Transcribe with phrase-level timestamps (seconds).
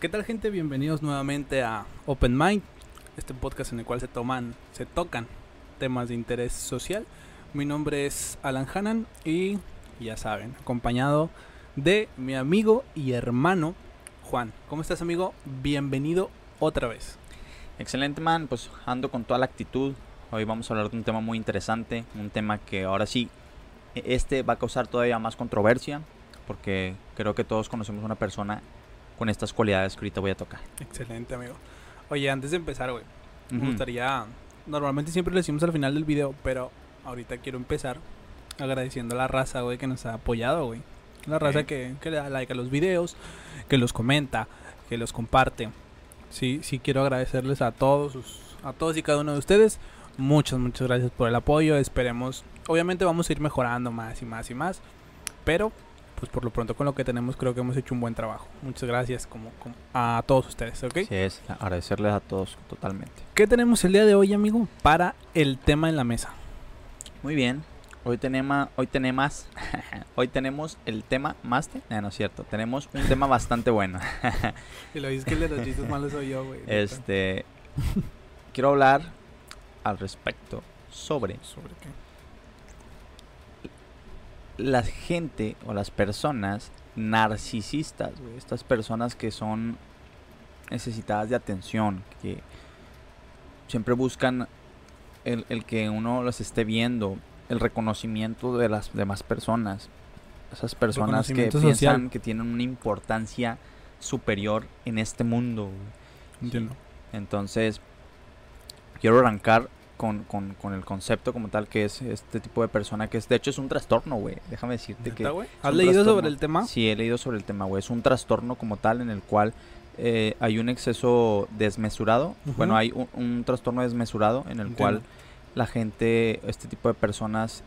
[0.00, 0.50] ¿Qué tal gente?
[0.50, 2.62] Bienvenidos nuevamente a Open Mind,
[3.16, 5.26] este podcast en el cual se toman, se tocan
[5.78, 7.04] temas de interés social.
[7.52, 9.58] Mi nombre es Alan Hanan y
[9.98, 11.30] ya saben, acompañado
[11.74, 13.74] de mi amigo y hermano
[14.22, 14.52] Juan.
[14.68, 15.34] ¿Cómo estás amigo?
[15.62, 17.18] Bienvenido otra vez.
[17.80, 19.94] Excelente man, pues ando con toda la actitud.
[20.30, 23.28] Hoy vamos a hablar de un tema muy interesante, un tema que ahora sí,
[23.96, 26.02] e- este va a causar todavía más controversia,
[26.46, 28.62] porque creo que todos conocemos una persona
[29.18, 30.60] con estas cualidades que ahorita voy a tocar.
[30.80, 31.54] Excelente amigo.
[32.10, 33.04] Oye, antes de empezar, güey,
[33.50, 33.66] me Ujú.
[33.68, 34.24] gustaría,
[34.66, 36.70] normalmente siempre lo decimos al final del video, pero
[37.04, 37.98] ahorita quiero empezar
[38.58, 40.80] agradeciendo a la raza, güey, que nos ha apoyado, güey.
[41.26, 43.16] La raza que, que le da like a los videos,
[43.68, 44.48] que los comenta,
[44.88, 45.68] que los comparte.
[46.30, 49.78] Sí, sí quiero agradecerles a todos, sus- a todos y cada uno de ustedes.
[50.16, 51.76] Muchas, muchas gracias por el apoyo.
[51.76, 54.80] Esperemos, obviamente vamos a ir mejorando más y más y más,
[55.44, 55.70] pero
[56.18, 58.46] pues por lo pronto con lo que tenemos creo que hemos hecho un buen trabajo.
[58.62, 60.98] Muchas gracias como, como a todos ustedes, ¿ok?
[60.98, 63.22] Así es, agradecerles a todos totalmente.
[63.34, 66.30] ¿Qué tenemos el día de hoy, amigo, para el tema en la mesa?
[67.22, 67.62] Muy bien,
[68.04, 69.46] hoy tenemos, hoy tenemos,
[70.14, 74.00] hoy tenemos el tema más, no, no es cierto, tenemos un tema bastante bueno.
[74.94, 76.60] Y lo dices que el de los chistes malos soy yo, güey.
[76.66, 77.44] Este,
[78.52, 79.02] quiero hablar
[79.84, 82.07] al respecto sobre ¿Sobre qué?
[84.58, 89.78] La gente o las personas narcisistas, estas personas que son
[90.70, 92.40] necesitadas de atención, que
[93.68, 94.48] siempre buscan
[95.24, 97.16] el, el que uno los esté viendo,
[97.48, 99.88] el reconocimiento de las demás personas,
[100.52, 103.58] esas personas que piensan que tienen una importancia
[104.00, 105.70] superior en este mundo.
[106.42, 106.74] Entiendo.
[107.12, 107.80] Entonces,
[109.00, 113.08] quiero arrancar con, con- con el concepto como tal que es este tipo de persona
[113.08, 114.36] que es, de hecho es un trastorno, güey.
[114.48, 115.26] Déjame decirte que...
[115.26, 116.04] ¿Has leído trastorno.
[116.14, 116.66] sobre el tema?
[116.66, 117.80] Sí, he leído sobre el tema, güey.
[117.80, 119.52] Es un trastorno como tal en el cual
[119.98, 122.34] eh, hay un exceso desmesurado.
[122.56, 124.76] Bueno, hay un, un trastorno desmesurado en el Entiendo.
[124.78, 125.02] cual
[125.54, 127.62] la gente, este tipo de personas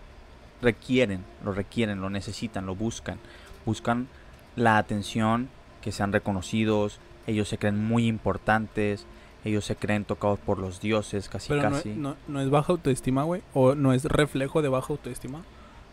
[0.62, 3.18] requieren, lo requieren, lo necesitan, lo buscan.
[3.66, 4.08] Buscan
[4.56, 5.50] la atención,
[5.82, 7.00] que sean reconocidos.
[7.28, 9.06] Ellos se creen muy importantes.
[9.44, 11.90] Ellos se creen tocados por los dioses, casi Pero no, casi.
[11.90, 13.42] no, no es baja autoestima, güey.
[13.54, 15.42] O no es reflejo de baja autoestima.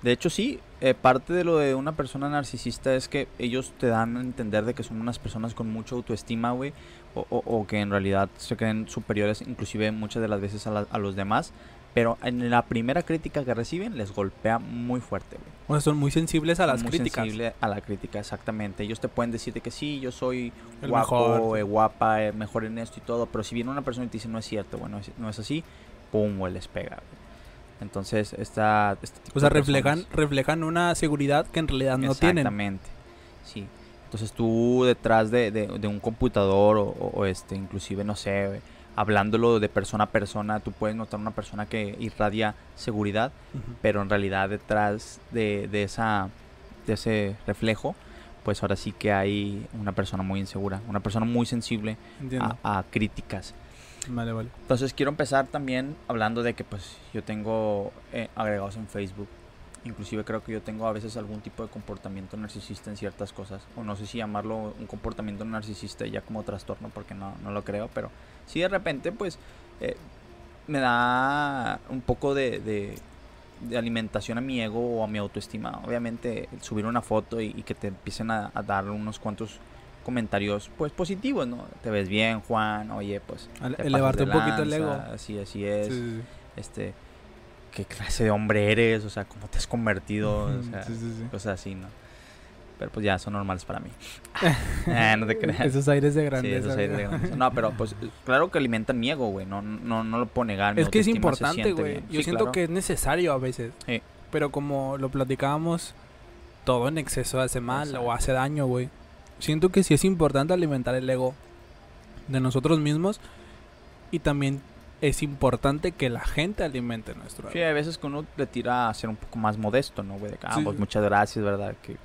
[0.03, 3.89] De hecho, sí, eh, parte de lo de una persona narcisista es que ellos te
[3.89, 6.73] dan a entender de que son unas personas con mucha autoestima, güey,
[7.17, 10.71] o, o- o que en realidad se creen superiores, inclusive muchas de las veces a,
[10.71, 11.53] la- a los demás,
[11.99, 15.49] pero en la primera crítica que reciben les golpea muy fuerte, güey.
[15.67, 17.25] O sea, son muy sensibles a las Muy críticas.
[17.25, 18.85] sensible a la crítica, exactamente.
[18.85, 21.59] Ellos te pueden decir de que sí, yo soy El guapo, mejor.
[21.59, 24.13] eh, guapa, eh, mejor en esto y todo, pero si viene una persona y te
[24.13, 25.65] dice no es cierto, bueno, es- no es así,
[26.13, 27.19] pum, güey, les pega, güey.
[27.81, 32.15] Entonces, esta, este tipo O sea, de reflejan, reflejan una seguridad que en realidad no
[32.15, 32.39] tienen.
[32.39, 32.85] Exactamente.
[33.45, 33.67] Sí.
[34.05, 38.61] Entonces tú detrás de, de- de un computador o, o- o, este, inclusive, no sé,
[38.99, 43.31] hablándolo de persona a persona, tú puedes notar una persona que irradia seguridad,
[43.81, 46.31] pero en realidad detrás de, de esa,
[46.85, 47.95] de ese reflejo,
[48.43, 51.97] pues ahora sí que hay una persona muy insegura, una persona muy sensible
[52.65, 53.55] a críticas.
[54.09, 54.49] Vale, vale.
[54.63, 59.29] Entonces quiero empezar también hablando de que pues yo tengo eh, agregados en Facebook.
[59.85, 63.63] Inclusive creo que yo tengo a veces algún tipo de comportamiento narcisista en ciertas cosas.
[63.77, 67.63] O no sé si llamarlo un comportamiento narcisista ya como trastorno porque no, no lo
[67.63, 67.89] creo.
[67.95, 68.11] Pero
[68.49, 69.39] sí de repente pues
[69.81, 69.97] eh,
[70.67, 72.99] me da un poco de, de-
[73.61, 75.81] de alimentación a mi ego o a mi autoestima.
[75.85, 79.59] Obviamente el subir una foto y, y que te empiecen a, a dar unos cuantos
[80.05, 81.65] comentarios pues positivos, ¿no?
[81.83, 84.93] Te ves bien, Juan, oye, pues Ele- te elevarte un poquito el ego.
[85.13, 85.89] Así, así es.
[85.89, 86.27] Sí, sí, sí.
[86.57, 86.93] Este,
[87.73, 91.13] qué clase de hombre eres, o sea, cómo te has convertido, o sea, sí, sí,
[91.19, 91.25] sí.
[91.31, 91.89] cosas así, ¿no?
[92.79, 93.91] Pero pues ya son normales para mí.
[94.87, 95.61] Ah, no te creas.
[95.61, 96.57] Esos aires de Sí, grandeza.
[96.59, 97.37] esos aires de grandeza.
[97.37, 97.95] No, pero pues
[98.25, 99.45] claro que alimentan mi ego, güey.
[99.47, 100.79] No, no, no lo puedo negar.
[100.79, 101.97] Es que es importante, güey.
[102.11, 102.53] Yo Sí, siento claro.
[102.53, 103.73] que es necesario a veces.
[103.87, 104.01] Sí.
[104.31, 105.95] Pero como lo platicábamos,
[106.65, 108.07] todo en exceso hace mal Exacto.
[108.07, 108.89] o hace daño, güey.
[109.41, 111.35] Siento que sí es importante alimentar el ego
[112.29, 113.21] de nosotros mismos
[114.11, 114.61] y también
[115.01, 117.69] es importante que la gente alimente nuestro Sí, ego.
[117.69, 120.33] hay veces que uno le tira a ser un poco más modesto, ¿no, güey?
[120.33, 120.63] De que, ah, Sí.
[120.63, 121.75] pues muchas gracias, ¿verdad?
[121.83, 121.97] Que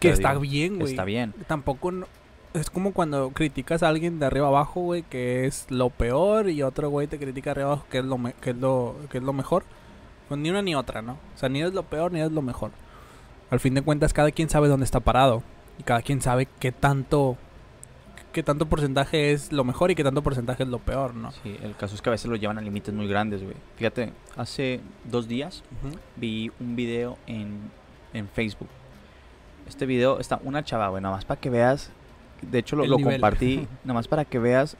[0.00, 0.90] que está digo, bien, güey.
[0.92, 1.34] está bien.
[1.46, 2.06] Tampoco no-
[2.52, 6.62] es como cuando criticas a alguien de arriba abajo, güey, que es lo peor y
[6.64, 9.24] otro güey te critica arriba abajo que es lo me- que es lo que es
[9.24, 9.62] lo mejor.
[10.28, 11.12] Pues ni una ni otra, ¿no?
[11.12, 12.70] O sea, ni es lo peor ni es lo mejor.
[13.50, 15.42] Al fin de cuentas cada quien sabe dónde está parado
[15.78, 17.36] y cada quien sabe qué tanto
[18.32, 21.32] qué tanto porcentaje es lo mejor y qué tanto porcentaje es lo peor, ¿no?
[21.32, 23.56] Sí, el caso es que a veces lo llevan a límites muy grandes, güey.
[23.76, 25.96] Fíjate, hace dos días Ujú.
[26.14, 27.58] vi un video en,
[28.12, 28.68] en Facebook.
[29.70, 31.92] Este video está una chava, güey, nada más para que veas
[32.42, 34.76] de hecho lo, compartí nada más para que veas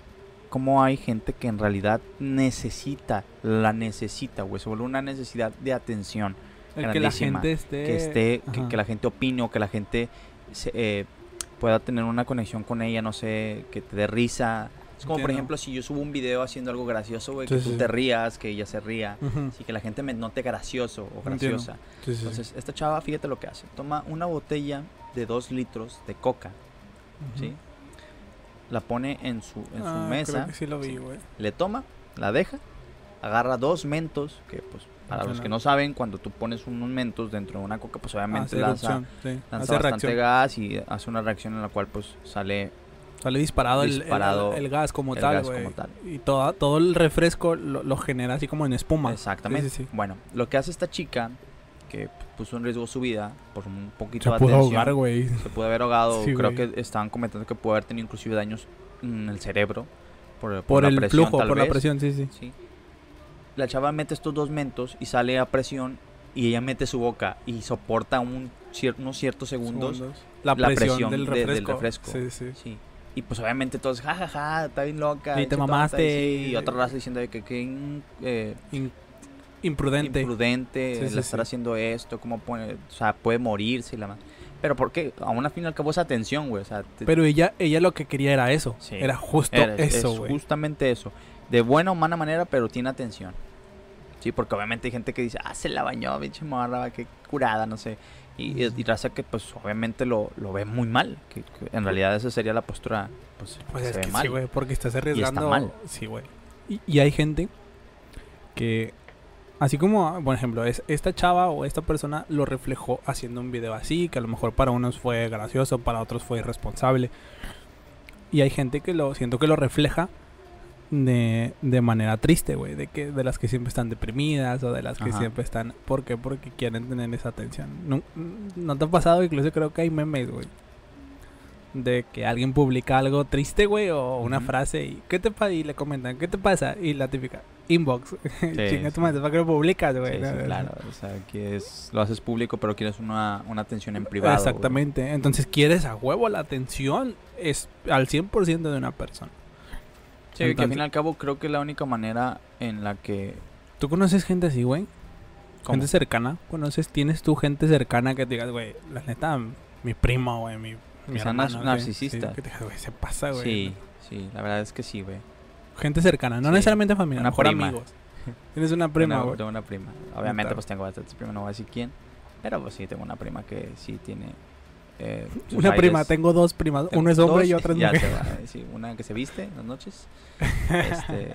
[0.49, 5.73] cómo hay gente que en realidad necesita, la necesita, güey, se vuelve una necesidad de
[5.73, 6.35] atención,
[6.75, 7.85] El que la gente esté...
[7.85, 8.69] que esté, que, Ajá.
[8.69, 10.09] que la gente opine o que la gente
[10.51, 11.05] se, eh,
[11.61, 14.71] pueda tener una conexión con ella, no sé, que te dé risa.
[15.01, 17.71] Es como, por ejemplo, si yo subo un video haciendo algo gracioso, güey, que Sí,
[17.71, 19.51] tú te rías, que ella se ría, Ujú.
[19.59, 21.77] y que la gente me note gracioso o graciosa.
[22.05, 22.13] Sí.
[22.13, 23.67] Entonces, esta chava, fíjate lo que hace.
[23.75, 24.83] Toma una botella
[25.15, 26.51] de dos litros de coca.
[27.39, 27.55] ¿sí?
[28.71, 31.19] La pone en su, en su Ah, mesa, Creo que sí lo vi, güey.
[31.39, 31.83] le toma,
[32.17, 32.59] la deja,
[33.23, 37.33] agarra dos mentos, que pues para los que no saben, cuando tú pones unos mentos
[37.33, 39.41] dentro de una coca, pues obviamente Hace lanza, erupción, sí.
[39.51, 40.17] lanza Hace bastante reacción.
[40.17, 42.71] gas y hace una reacción en la cual pues sale
[43.23, 45.63] Sale disparado, el- el- Disparado el, gas como el tal, gas güey.
[45.63, 45.91] como tal.
[46.05, 49.13] Y toda, todo el refresco lo, lo genera así como en espuma.
[49.13, 49.69] Exactamente.
[49.69, 49.89] Sí, sí, sí.
[49.93, 51.31] Bueno, lo que hace esta chica,
[51.91, 52.09] que
[52.39, 55.29] puso en riesgo su vida por un poquito Se de pudo atención, ahogar, güey.
[55.29, 56.25] se pudo haber ahogado.
[56.25, 58.67] Creo que estaban comentando que pudo haber tenido inclusive daños
[59.03, 59.87] en el cerebro
[60.41, 61.71] por, por Por la el presión, flujo, tal por la vez.
[61.73, 62.53] presión, sí, sí.
[63.57, 65.99] La chava mete estos dos mentos y sale a presión
[66.35, 69.97] y ella mete su boca y soporta un cier- unos ciertos segundos.
[69.99, 70.23] Segundos.
[70.45, 71.73] La la presión, del, de- del refresco.
[71.73, 72.11] refresco.
[72.13, 72.51] Sí, sí.
[72.55, 72.79] Sí.
[73.21, 75.35] Y pues obviamente todos, jajaja, está bien loca.
[75.35, 76.03] Sí, te pinche tonta", mamaste.
[76.05, 78.55] Y, sí, y otra raza diciendo que, in- eh,
[79.63, 80.21] imprudente.
[80.23, 84.19] imprudente, Sí, estar haciendo esto, cómo puede, o sea, puede morirse y la más.
[84.63, 86.63] Pero porque aún al fin y al cabo es atención, güey.
[86.63, 88.75] O sea, te- Pero ella, ella lo que quería era eso.
[88.79, 88.97] Sí.
[88.99, 90.31] Era justo era- eso, es güey.
[90.33, 91.13] justamente eso.
[91.51, 93.35] De buena o mala manera, pero tiene atención.
[94.21, 97.67] Sí, porque obviamente hay gente que dice, ah, se la bañó, pinche morra, qué curada,
[97.67, 97.97] no sé.
[98.41, 101.19] Y, y, y raza que, pues, obviamente lo, lo ve muy mal.
[101.29, 103.09] Que, que en realidad esa sería la postura,
[103.39, 104.23] pues, Pues se es ve que mal.
[104.23, 105.49] sí, güey, porque estás arriesgando.
[105.49, 105.73] mal.
[105.87, 106.25] Sí, güey.
[106.69, 107.49] Y, y hay gente
[108.55, 108.93] que,
[109.59, 113.75] así como, por ejemplo, es, esta chava o esta persona lo reflejó haciendo un video
[113.75, 117.11] así, que a lo mejor para unos fue gracioso, para otros fue irresponsable.
[118.33, 120.09] Y hay gente que lo, siento que lo refleja
[120.91, 124.83] de, de manera triste, güey, de que de las que siempre están deprimidas o de
[124.83, 125.19] las que Ajá.
[125.19, 126.17] siempre están, ¿por qué?
[126.17, 127.69] Porque quieren tener esa atención.
[127.87, 128.03] No,
[128.57, 130.47] no te ha pasado, incluso creo que hay memes, güey.
[131.73, 135.53] De que alguien publica algo triste, güey, o una frase y ¿qué te pasa?
[135.53, 136.75] Y le comentan, ¿qué te pasa?
[136.83, 138.17] Y la típica, inbox.
[138.41, 139.01] Chinga tu sí.
[139.01, 140.15] madre, ¿para qué lo publicas, Sí, güey?
[140.15, 140.71] sí, No, claro.
[140.89, 144.35] O sea, que es, lo haces público, pero quieres una, una atención en privado.
[144.35, 145.13] Exactamente.
[145.13, 149.31] Entonces quieres a huevo la atención es al 100% de una persona.
[150.49, 153.35] Sí, que al fin y al cabo creo que la única manera en la que...
[153.79, 154.87] ¿Tú conoces gente así, güey?
[155.65, 155.75] ¿Cómo?
[155.75, 156.37] Gente cercana.
[156.51, 156.89] ¿Conoces?
[156.89, 159.39] ¿Tienes tú gente cercana que te digas, güey, la neta,
[159.83, 160.77] mi primo, güey, mi,
[161.07, 162.29] mi que- narcisista.
[162.31, 163.43] sí, que te digas, güey, se pasa, güey.
[163.45, 163.75] Sí,
[164.09, 165.19] sí, la verdad es que sí, güey.
[165.79, 166.55] Gente cercana, no Sí.
[166.55, 167.69] necesariamente familia, Una mejor prima.
[167.69, 167.93] amigos.
[168.55, 169.37] Tienes una prima, güey.
[169.37, 169.93] Tengo una prima.
[170.17, 171.91] Obviamente, pues tengo bastantes primas, no voy a decir quién.
[172.43, 174.27] Pero pues sí, tengo una prima que sí tiene.
[175.03, 176.89] Eh, sus Una prima, tengo dos primas.
[176.89, 178.01] Tengo Uno es hombre dos, y otra es mujer.
[178.01, 180.07] se va, eh, sí, una que se viste en las noches.
[180.71, 181.35] Este,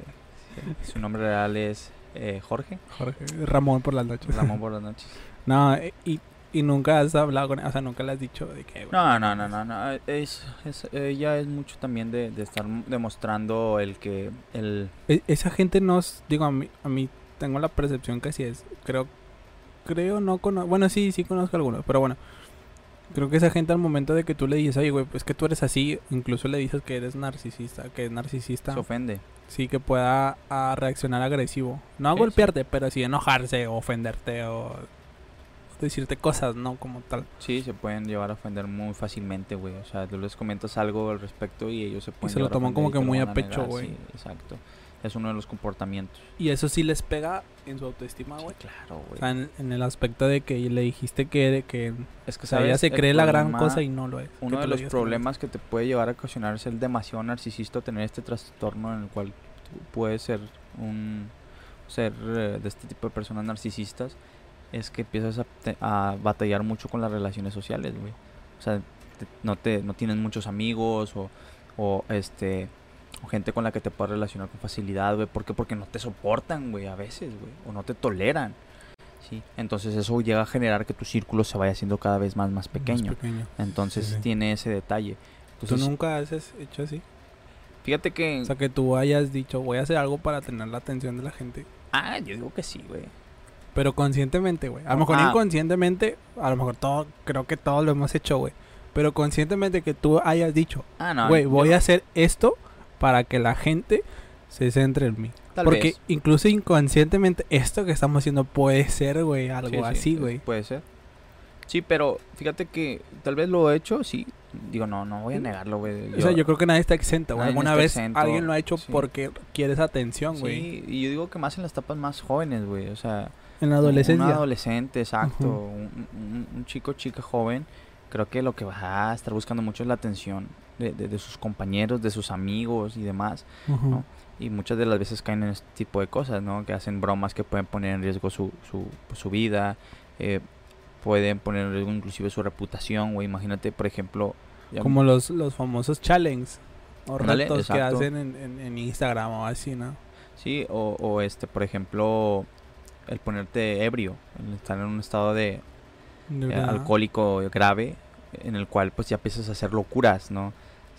[0.92, 2.80] su nombre real es eh, Jorge.
[2.98, 4.34] Jorge, Ramón por las noches.
[4.36, 5.08] Ramón por las noches.
[5.46, 6.20] No, y,
[6.54, 8.92] y nunca has hablado con O sea, nunca le has dicho de que, güey.
[8.92, 9.92] No, no, no, no, no.
[10.08, 15.50] Es, es, ella es mucho también de, de estar demostrando el que el E- esa
[15.50, 17.10] gente nos, digo, a mí, a mí
[17.40, 18.64] tengo la percepción que así es.
[18.86, 19.08] Creo,
[19.86, 22.16] creo no conozco, bueno, sí, sí conozco algunos, pero bueno.
[23.14, 25.34] Creo que esa gente al momento de que tú le dices, oye, güey, pues que
[25.34, 29.20] tú eres así, incluso le dices que eres narcisista, que es narcisista, se ofende.
[29.48, 31.80] sí que pueda a reaccionar agresivo.
[32.00, 32.20] No a Sí, sí.
[32.20, 34.76] golpearte, pero sí enojarse o ofenderte o
[35.80, 36.76] decirte cosas, ¿no?
[36.78, 37.26] Como tal.
[37.40, 39.76] Sí, se pueden llevar a ofender muy fácilmente, güey.
[39.76, 42.74] O sea, tú les comentas algo al respecto y ellos se pueden se lo toman
[42.74, 43.88] como y que muy a pecho, güey.
[43.88, 44.56] Sí, exacto.
[45.06, 46.20] Es uno de los comportamientos.
[46.40, 48.56] Y eso sí les pega en su autoestima, güey.
[48.60, 49.20] Claro, O güey.
[49.20, 51.94] sea, en, en el aspecto de que le dijiste que, que
[52.28, 52.82] es que o sea, ella ¿sabes?
[52.82, 54.30] se cree la gran cosa y no lo es.
[54.42, 58.04] Uno de los problemas que te puede llevar a ocasionar es el demasiado narcisista, tener
[58.04, 60.40] este trastorno en el cual tú puedes ser
[60.78, 61.30] un
[61.88, 64.16] ser eh, de este tipo de personas narcisistas,
[64.72, 68.12] es que empiezas a, te- a batallar mucho con las relaciones sociales, güey.
[68.60, 68.78] O sea,
[69.20, 71.30] te- no te no tienes muchos amigos o,
[71.78, 72.68] o este
[73.26, 75.28] o gente con la que te puedas relacionar con facilidad, güey.
[75.28, 75.54] ¿Por qué?
[75.54, 78.54] Porque no te soportan, güey, a veces, güey, o no te toleran.
[79.30, 82.52] Sí, entonces eso llega a generar que tu círculo se vaya haciendo cada vez más
[82.52, 83.08] más pequeño.
[83.08, 83.48] Más pequeño.
[83.58, 84.22] Entonces Sí, sí.
[84.22, 85.18] tiene ese detalle.
[85.68, 87.02] ¿Tú nunca has hecho así?
[87.84, 88.42] fíjate que...
[88.42, 91.24] O sea, que tú hayas dicho, voy a hacer algo para tener la atención de
[91.24, 91.66] la gente.
[91.92, 93.04] ah, yo digo que sí, güey.
[93.76, 94.84] Pero conscientemente, güey.
[94.86, 95.28] A lo mejor Ah.
[95.30, 98.54] inconscientemente, a lo mejor todo, creo que todos lo hemos hecho, güey.
[98.94, 101.28] Pero conscientemente que tú hayas dicho, Ah, no.
[101.28, 102.58] güey, voy no- a hacer esto
[103.00, 104.04] para que la gente
[104.50, 105.32] se centre en mí.
[105.54, 106.02] Tal Porque vez.
[106.08, 110.40] incluso inconscientemente esto que estamos haciendo puede ser, güey, algo Sí, sí, así, es- güey.
[110.40, 110.82] Puede ser.
[111.68, 114.28] Sí, pero fíjate que tal vez lo he hecho, sí.
[114.72, 116.14] digo, no, no voy a negarlo, güey.
[116.14, 117.48] o sea, yo creo que nadie está exento, güey.
[117.50, 118.86] Alguna vez exento, alguien lo ha hecho sí.
[118.92, 120.62] porque quiere esa atención, güey.
[120.62, 122.88] Sí, y yo digo que más en las etapas más jóvenes, güey.
[122.90, 124.26] O sea, En la adolescencia.
[124.26, 125.48] Un adolescente, exacto.
[125.48, 127.66] Un, un- un chico, chica joven.
[128.10, 130.48] Creo que lo que va a estar buscando mucho es la atención
[130.80, 133.46] de, de- de sus compañeros, de sus amigos y demás.
[134.40, 136.66] Y muchas de las veces caen en este tipo de cosas, ¿no?
[136.66, 139.78] Que hacen bromas que pueden poner en riesgo su, su, pues, su vida.
[140.20, 140.40] eh,
[141.04, 143.26] pueden poner en riesgo inclusive su reputación, güey.
[143.26, 144.34] Imagínate, por ejemplo...
[144.82, 146.60] Como los, los famosos challenges
[147.08, 149.96] o retos que hacen en, en, en Instagram o así, ¿no?
[150.36, 152.46] Sí, o, o este, por ejemplo,
[153.08, 155.62] el ponerte ebrio, el estar en un estado de,
[156.32, 157.96] eh, alcohólico grave
[158.34, 160.52] en el cual pues ya empiezas a hacer locuras, ¿no?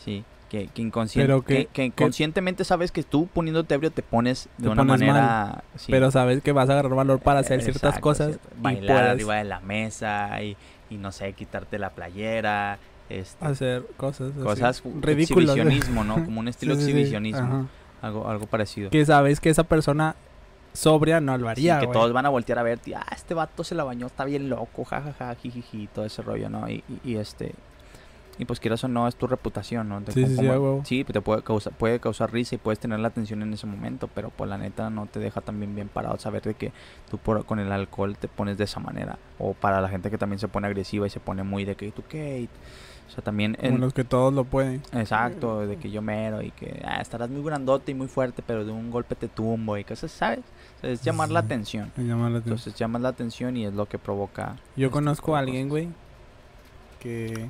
[0.04, 4.48] Sí, que, que, inconscien- Pero que- que- inconscientemente sabes que tú poniéndote ebrio te pones
[4.58, 5.64] de Te una pones manera...
[5.76, 8.28] sí, Pero sabes que vas a agarrar valor para hacer ciertas cosas.
[8.28, 8.48] cierto.
[8.58, 10.56] y Bailar puedes arriba de la mesa y,
[10.90, 15.56] y no sé, quitarte la playera, este, hacer cosas así, cosas ridículas.
[15.56, 16.14] exhibicionismo, ¿no?
[16.24, 17.68] Como un estilo Sí, exhibicionismo,
[18.02, 18.90] algo, algo parecido.
[18.90, 20.14] Que sabes que esa persona
[20.72, 23.74] sobria no lo haría, que todos van a voltear a ver, ah, este vato se
[23.74, 26.68] la bañó, está bien loco, jajaja, jijiji, todo ese rollo, ¿no?
[26.68, 27.54] Y, y, y, este,
[28.38, 30.00] y pues quieras o no, es tu reputación, ¿no?
[30.02, 30.82] Te- Sí, sí, sí, como- a huevo.
[30.84, 34.08] sí, te puede causar, puede causar risa y puedes tener la atención en ese momento,
[34.14, 36.72] pero pues la neta no te deja también bien parado saber de que
[37.10, 39.18] tú por, con el alcohol te pones de esa manera.
[39.38, 41.90] O para la gente que también se pone agresiva y se pone muy de que
[41.92, 42.48] tú qué,
[43.06, 43.54] o sea, también...
[43.54, 44.82] Como en- los que todos lo pueden.
[44.92, 48.64] Exacto, de que yo mero y que ah, estarás muy grandote y muy fuerte, pero
[48.64, 50.40] de un golpe te tumbo y cosas, ¿sabes?
[50.78, 51.46] O sea, es llamar la Sí.
[51.46, 51.92] atención.
[51.96, 52.52] Me llama la atención.
[52.58, 54.56] Entonces llamas la atención y es lo que provoca.
[54.76, 55.88] Yo este conozco a alguien, güey,
[57.00, 57.48] que...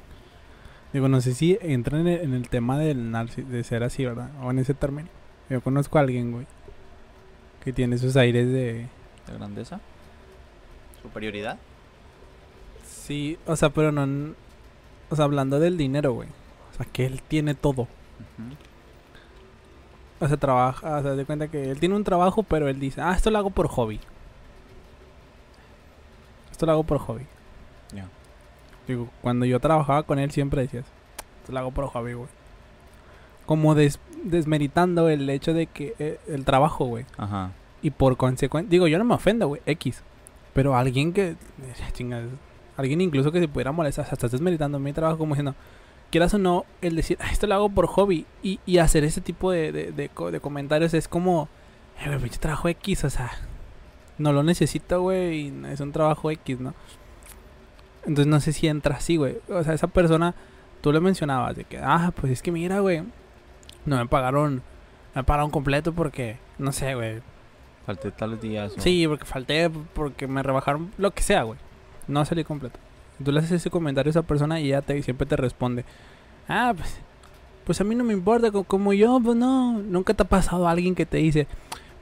[0.97, 4.07] Digo, no sé si entra en el, en el tema del narci de ser así,
[4.07, 4.31] ¿verdad?
[4.43, 5.11] O en ese término.
[5.50, 6.47] Yo conozco a alguien, güey,
[7.62, 8.88] que tiene esos aires de...
[9.26, 9.79] ¿De grandeza?
[11.03, 11.59] ¿Superioridad?
[12.83, 14.33] Sí, o sea, pero no...
[15.11, 16.31] O sea, hablando del dinero, güey.
[16.73, 17.88] O sea, que él tiene todo.
[20.19, 23.03] O sea, trabaja, o sea, de cuenta que él tiene un trabajo, pero él dice,
[23.03, 24.00] ah, esto lo hago por hobby.
[26.50, 27.26] Esto lo hago por hobby.
[28.88, 30.85] Digo, cuando yo trabajaba con él siempre decías,
[31.40, 32.28] esto lo hago por hobby, güey.
[33.47, 37.05] Como des- desmeritando el hecho de que eh, el trabajo, güey.
[37.16, 37.52] Ajá.
[37.83, 40.02] Y por consecuencia, digo, yo no me ofendo, güey, X.
[40.55, 41.37] Pero alguien que, eh,
[41.93, 42.23] chinga,
[42.76, 45.55] alguien incluso que se pudiera molestar, o sea, estás desmeritando mi trabajo como diciendo,
[46.11, 48.26] quieras o no, el decir, "Ah, esto lo hago por hobby.
[48.43, 51.49] Y, y hacer ese tipo de, de, de co- de comentarios es como,
[52.00, 53.31] eh, güey, pinche trabajo X, o sea,
[54.19, 56.75] no lo necesito, güey, y es un trabajo X, ¿no?
[58.07, 59.39] Entonces no sé si entra así, güey.
[59.49, 60.35] O sea, esa persona,
[60.81, 63.03] tú le mencionabas de que, ah, pues es que mira, güey,
[63.85, 64.63] no me pagaron,
[65.15, 67.21] me pagaron completo porque, no sé, güey,
[67.85, 68.73] Falté tales días.
[68.79, 71.57] Sí, porque falté, porque me rebajaron, lo que sea, güey.
[72.09, 72.81] No salí completo.
[73.25, 75.85] Tú le haces ese comentario a esa persona y ella te, siempre te responde,
[76.49, 76.97] ah, pues,
[77.65, 80.67] pues a mí no me importa, co- como yo, pues no, nunca te ha pasado
[80.67, 81.47] alguien que te dice,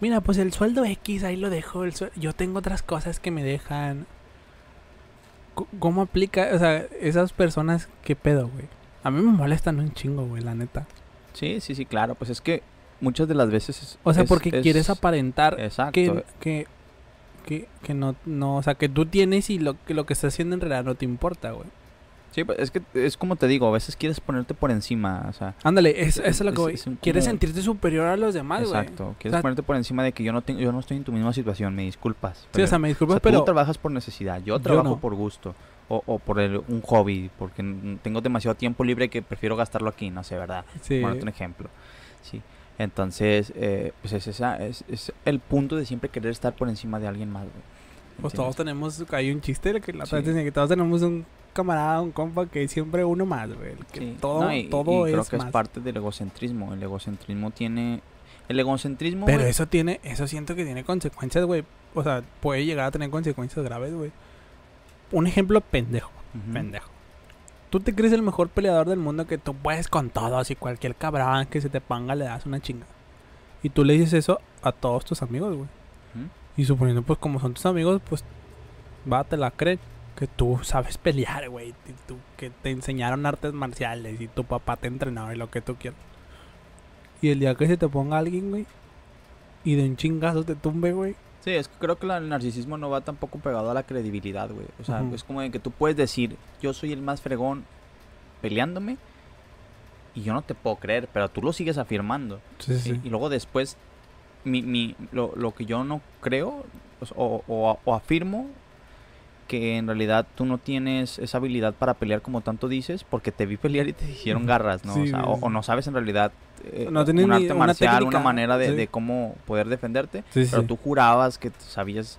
[0.00, 3.44] mira, pues el sueldo X, ahí lo dejo, el yo tengo otras cosas que me
[3.44, 4.06] dejan.
[5.78, 6.48] ¿Cómo aplica?
[6.52, 8.66] O sea, esas personas, ¿qué pedo, güey?
[9.02, 10.86] A mí me molestan un chingo, güey, la neta.
[11.32, 12.14] Sí, sí, sí, claro.
[12.14, 12.62] Pues es que
[13.00, 13.82] muchas de las veces.
[13.82, 15.92] es- O sea, es- porque es- quieres aparentar Exacto.
[15.92, 16.66] que, que,
[17.46, 20.32] que, que no, no, o sea, que tú tienes y lo que lo que estás
[20.34, 21.68] haciendo en realidad no te importa, güey.
[22.34, 25.26] Sí, pues es que es como te digo, a veces quieres ponerte por encima.
[25.28, 26.74] O sea, Ándale, es, eso Es- lo que voy.
[26.74, 28.70] es Quieres como- sentirte superior a los demás, güey.
[28.80, 29.14] exacto.
[29.20, 31.12] Quieres sea- ponerte por encima de que yo no, tengo, yo no estoy en tu
[31.12, 32.48] misma situación, me disculpas.
[32.52, 34.88] Sí, o sea, me o disculpas, sea, pero tú trabajas por necesidad, yo yo trabajo
[34.88, 34.98] no.
[34.98, 35.54] por gusto.
[35.88, 37.62] O, o por el- un hobby, porque
[38.02, 40.64] tengo demasiado tiempo libre que prefiero gastarlo aquí, no sé, ¿verdad?
[40.80, 41.68] sí, Ponerte un ejemplo.
[42.22, 42.42] Sí.
[42.78, 46.98] Entonces, eh, pues es, esa, es, es el punto de siempre querer estar por encima
[46.98, 47.73] de alguien más, güey.
[48.20, 50.22] Pues todos tenemos, hay un chiste que la Sí.
[50.22, 53.72] que todos tenemos un camarada, un compa que es siempre uno más, güey.
[53.72, 54.16] el Que Sí.
[54.20, 55.46] todo, No, y- todo y creo es que más.
[55.46, 56.72] es parte del egocentrismo.
[56.74, 58.00] El egocentrismo tiene...
[58.48, 59.24] El egocentrismo...
[59.26, 61.64] Pero eso tiene, eso siento que tiene consecuencias, güey.
[61.94, 64.10] O sea, puede llegar a tener consecuencias graves, güey.
[65.12, 66.10] Un ejemplo pendejo.
[66.52, 66.90] Pendejo.
[67.70, 70.94] Tú te crees el mejor peleador del mundo que tú puedes con todos y cualquier
[70.96, 72.86] cabrón que se te ponga le das una chinga.
[73.62, 75.68] Y tú le dices eso a todos tus amigos, güey.
[76.56, 78.24] Y suponiendo, pues, como son tus amigos, pues,
[79.10, 79.78] va, te la creen.
[80.16, 81.74] Que tú sabes pelear, güey.
[82.36, 85.98] Que te enseñaron artes marciales y tu papá te entrenaba y lo que tú quieras.
[87.20, 88.66] Y el día que se te ponga alguien, güey,
[89.64, 91.16] y de un chingazo te tumbe, güey.
[91.40, 94.66] Sí, es que creo que el narcisismo no va tampoco pegado a la credibilidad, güey.
[94.80, 97.64] O sea, es como de que tú puedes decir, yo soy el más fregón
[98.40, 98.98] peleándome
[100.14, 102.40] y yo no te puedo creer, pero tú lo sigues afirmando.
[102.58, 103.00] Sí, ¿sí?
[103.02, 103.76] Y luego después,
[104.44, 106.64] mi, mi, lo, lo que yo no creo
[106.98, 108.46] pues, o, o- o afirmo,
[109.48, 113.44] que en realidad tú no tienes esa habilidad para pelear como tanto dices, porque te
[113.44, 114.94] vi pelear y te dijeron garras, ¿no?
[114.94, 116.32] Sí, o, sea, o, no sabes en realidad
[116.64, 118.74] eh, No un arte una marcial, técnica, una manera de, sí.
[118.74, 122.18] de cómo poder defenderte, Sí, pero tú jurabas que sabías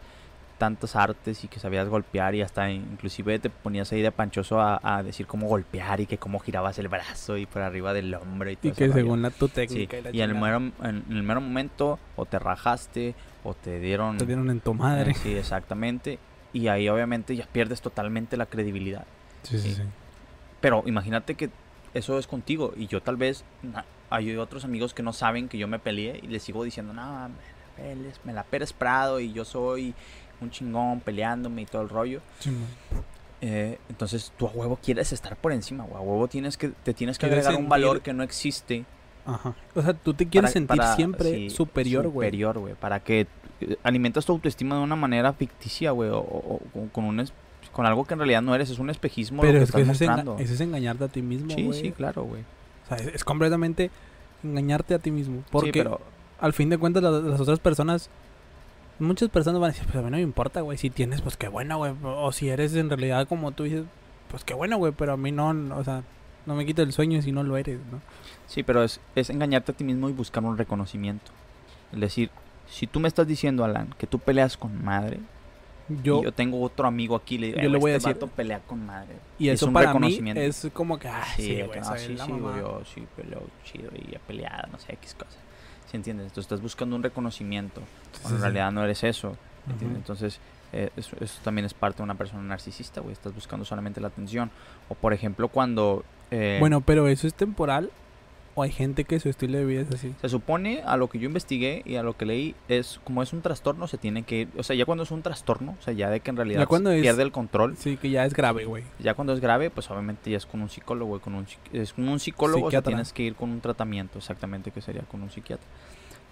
[0.58, 4.80] tantas artes y que sabías golpear y hasta inclusive te ponías ahí de panchoso a,
[4.82, 8.50] a decir cómo golpear y que cómo girabas el brazo y por arriba del hombro
[8.50, 10.58] y todo Y que según la tu Sí, técnica y la y en el, mero,
[10.84, 14.18] en el mero momento o te rajaste o te dieron...
[14.18, 15.14] te dieron en tu eh, madre.
[15.14, 16.20] sí, exactamente.
[16.54, 19.06] Y ahí obviamente ya pierdes totalmente la credibilidad.
[19.44, 19.82] Sí, sí, sí.
[20.62, 21.50] Pero imagínate que
[21.94, 23.44] eso es contigo y yo tal vez...
[23.62, 26.94] na- hay otros amigos que no saben que yo me peleé y les sigo diciendo,
[26.94, 28.46] no, me la peles, me la
[28.78, 29.94] Prado y yo soy
[30.42, 32.22] un chingón peleándome y todo el rollo.
[32.40, 32.68] Simón.
[33.42, 35.98] Eh, entonces tú a huevo quieres estar por encima, güey.
[35.98, 38.86] A huevo tienes que, te tienes que agregar un valor sentir- que no existe.
[39.26, 39.54] Ajá.
[39.76, 42.28] O sea, tú te quieres para- sentir para- siempre sí, superior, güey.
[42.28, 42.74] Superior, güey.
[42.76, 43.28] Para que
[43.62, 46.10] eh, alimentas tu autoestima de una manera ficticia, güey.
[46.10, 47.34] O, o- o con, un es-
[47.72, 48.70] con algo que en realidad no eres.
[48.70, 50.44] Es un espejismo Pero lo que es que estás es, enga- mostrando.
[50.44, 51.80] eso es engañarte a ti mismo, sí, güey.
[51.82, 52.42] sí, claro, güey.
[52.86, 53.92] O sea, es, es completamente
[54.44, 55.44] engañarte a ti mismo.
[55.52, 56.00] Porque Sí, pero
[56.40, 58.10] al fin de cuentas las, las otras personas,
[59.00, 60.78] muchas personas van a decir, pues a mí no me importa, güey.
[60.78, 61.94] Si tienes, pues qué bueno, güey.
[62.04, 63.84] O si eres en realidad como tú dices,
[64.30, 64.94] pues qué bueno, güey.
[64.98, 66.04] Pero a mí no, o sea,
[66.46, 68.02] no me quita el sueño si no lo eres, ¿no?
[68.48, 71.32] Sí, pero es, es engañarte a ti mismo y buscar un reconocimiento.
[71.94, 72.30] Es decir,
[72.70, 75.20] si tú me estás diciendo, Alan, que tú peleas con madre,
[76.04, 78.30] Yo, yo tengo otro amigo aquí, le digo, yo le "Eh, voy a este decir-
[78.30, 79.16] pelea con madre.
[79.38, 82.34] y es eso un para mí es como que, ah, Sí, sí, güey, sí, sí,
[82.58, 85.38] yo sí peleo chido y he peleado, no sé, X cosas.
[85.90, 86.32] ¿Sí entiendes?
[86.34, 87.82] Tú estás buscando un reconocimiento,
[88.14, 88.42] Sí, cuando sí, en sí.
[88.44, 89.38] realidad no eres eso.
[89.70, 89.98] ¿entiendes?
[89.98, 90.40] Entonces,
[90.74, 93.14] eh, eso, eso también es parte de una persona narcisista, güey.
[93.14, 94.52] Estás buscando solamente la atención.
[94.90, 96.04] O, por ejemplo, cuando...
[96.32, 97.90] eh, Bueno, pero eso es temporal.
[98.58, 100.16] O hay gente que su estilo de vida es así.
[100.22, 103.34] Se supone, a lo que yo investigué y a lo que leí, es como es
[103.34, 104.50] un trastorno, se tiene que ir.
[104.58, 106.96] O sea, ya cuando es un trastorno, o sea, ya de que en realidad se
[106.96, 108.84] es- pierde el control, Sí, que ya es grave, güey.
[109.00, 111.92] ya cuando es grave, pues obviamente ya es con un psicólogo, güey, con un, es
[111.92, 115.22] con un psicólogo, o sea, tienes que ir con un tratamiento, exactamente, que sería con
[115.22, 115.68] un psiquiatra.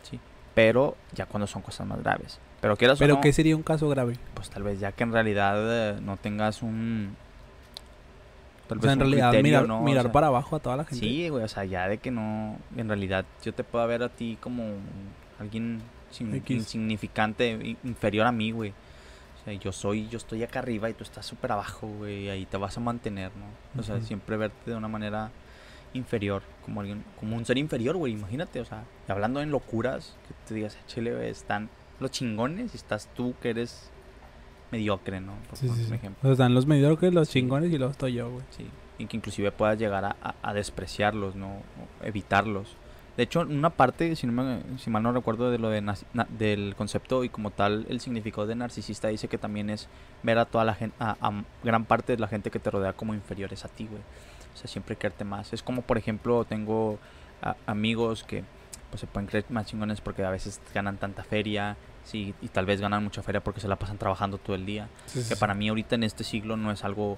[0.03, 0.17] Sí.
[0.55, 2.39] Pero ya cuando son cosas más graves.
[2.61, 4.17] Pero quieras Pero o no, ¿qué sería un caso grave?
[4.33, 5.57] pues tal vez ya que en realidad
[5.97, 7.17] eh, no tengas un.
[8.73, 9.79] Tal O sea, en realidad criterio, mirar, ¿no?
[9.79, 11.05] O mirar sea, para abajo a toda la gente.
[11.05, 14.09] Sí, güey, o sea, ya de que no, en realidad yo te puedo ver a
[14.09, 14.63] ti como
[15.39, 15.81] alguien
[16.11, 18.71] sin- insignificante, inferior a mí, güey.
[18.71, 22.29] O sea, yo soy, yo estoy acá arriba y tú estás súper abajo, güey, y
[22.29, 23.79] ahí te vas a mantener, ¿no?
[23.79, 25.31] O sea, siempre verte de una manera
[25.93, 30.15] inferior, como alguien, como un ser inferior, güey, imagínate, o sea, y hablando en locuras,
[30.27, 33.91] que te digas, "Ah, chile, güey, están los chingones y estás tú que eres
[34.73, 35.33] mediocre, ¿no?
[35.49, 36.17] Por Sí, sí, ejemplo.
[36.21, 38.43] O sea, están los mediocres, los chingones y luego estoy yo, güey.
[38.49, 41.47] Sí, y que inclusive puedas llegar a, a- a despreciarlos, ¿no?
[41.47, 42.75] O evitarlos.
[43.15, 45.81] De hecho, en una parte, si, no me- si mal no recuerdo de lo de
[45.81, 45.95] na-
[46.39, 49.87] del concepto y como tal, el significado de narcisista dice que también es
[50.23, 52.93] ver a toda la gente, a, a gran parte de la gente que te rodea
[52.93, 54.01] como inferiores a ti, güey.
[54.53, 55.53] O sea, siempre quererte más.
[55.53, 56.97] Es como, por ejemplo, tengo
[57.43, 58.43] a- amigos que
[58.89, 62.65] pues se pueden creer más chingones porque a veces ganan tanta feria, sí, y tal
[62.65, 64.87] vez ganan mucha feria porque se la pasan trabajando todo el día
[65.27, 67.17] que para mí ahorita en este siglo no es algo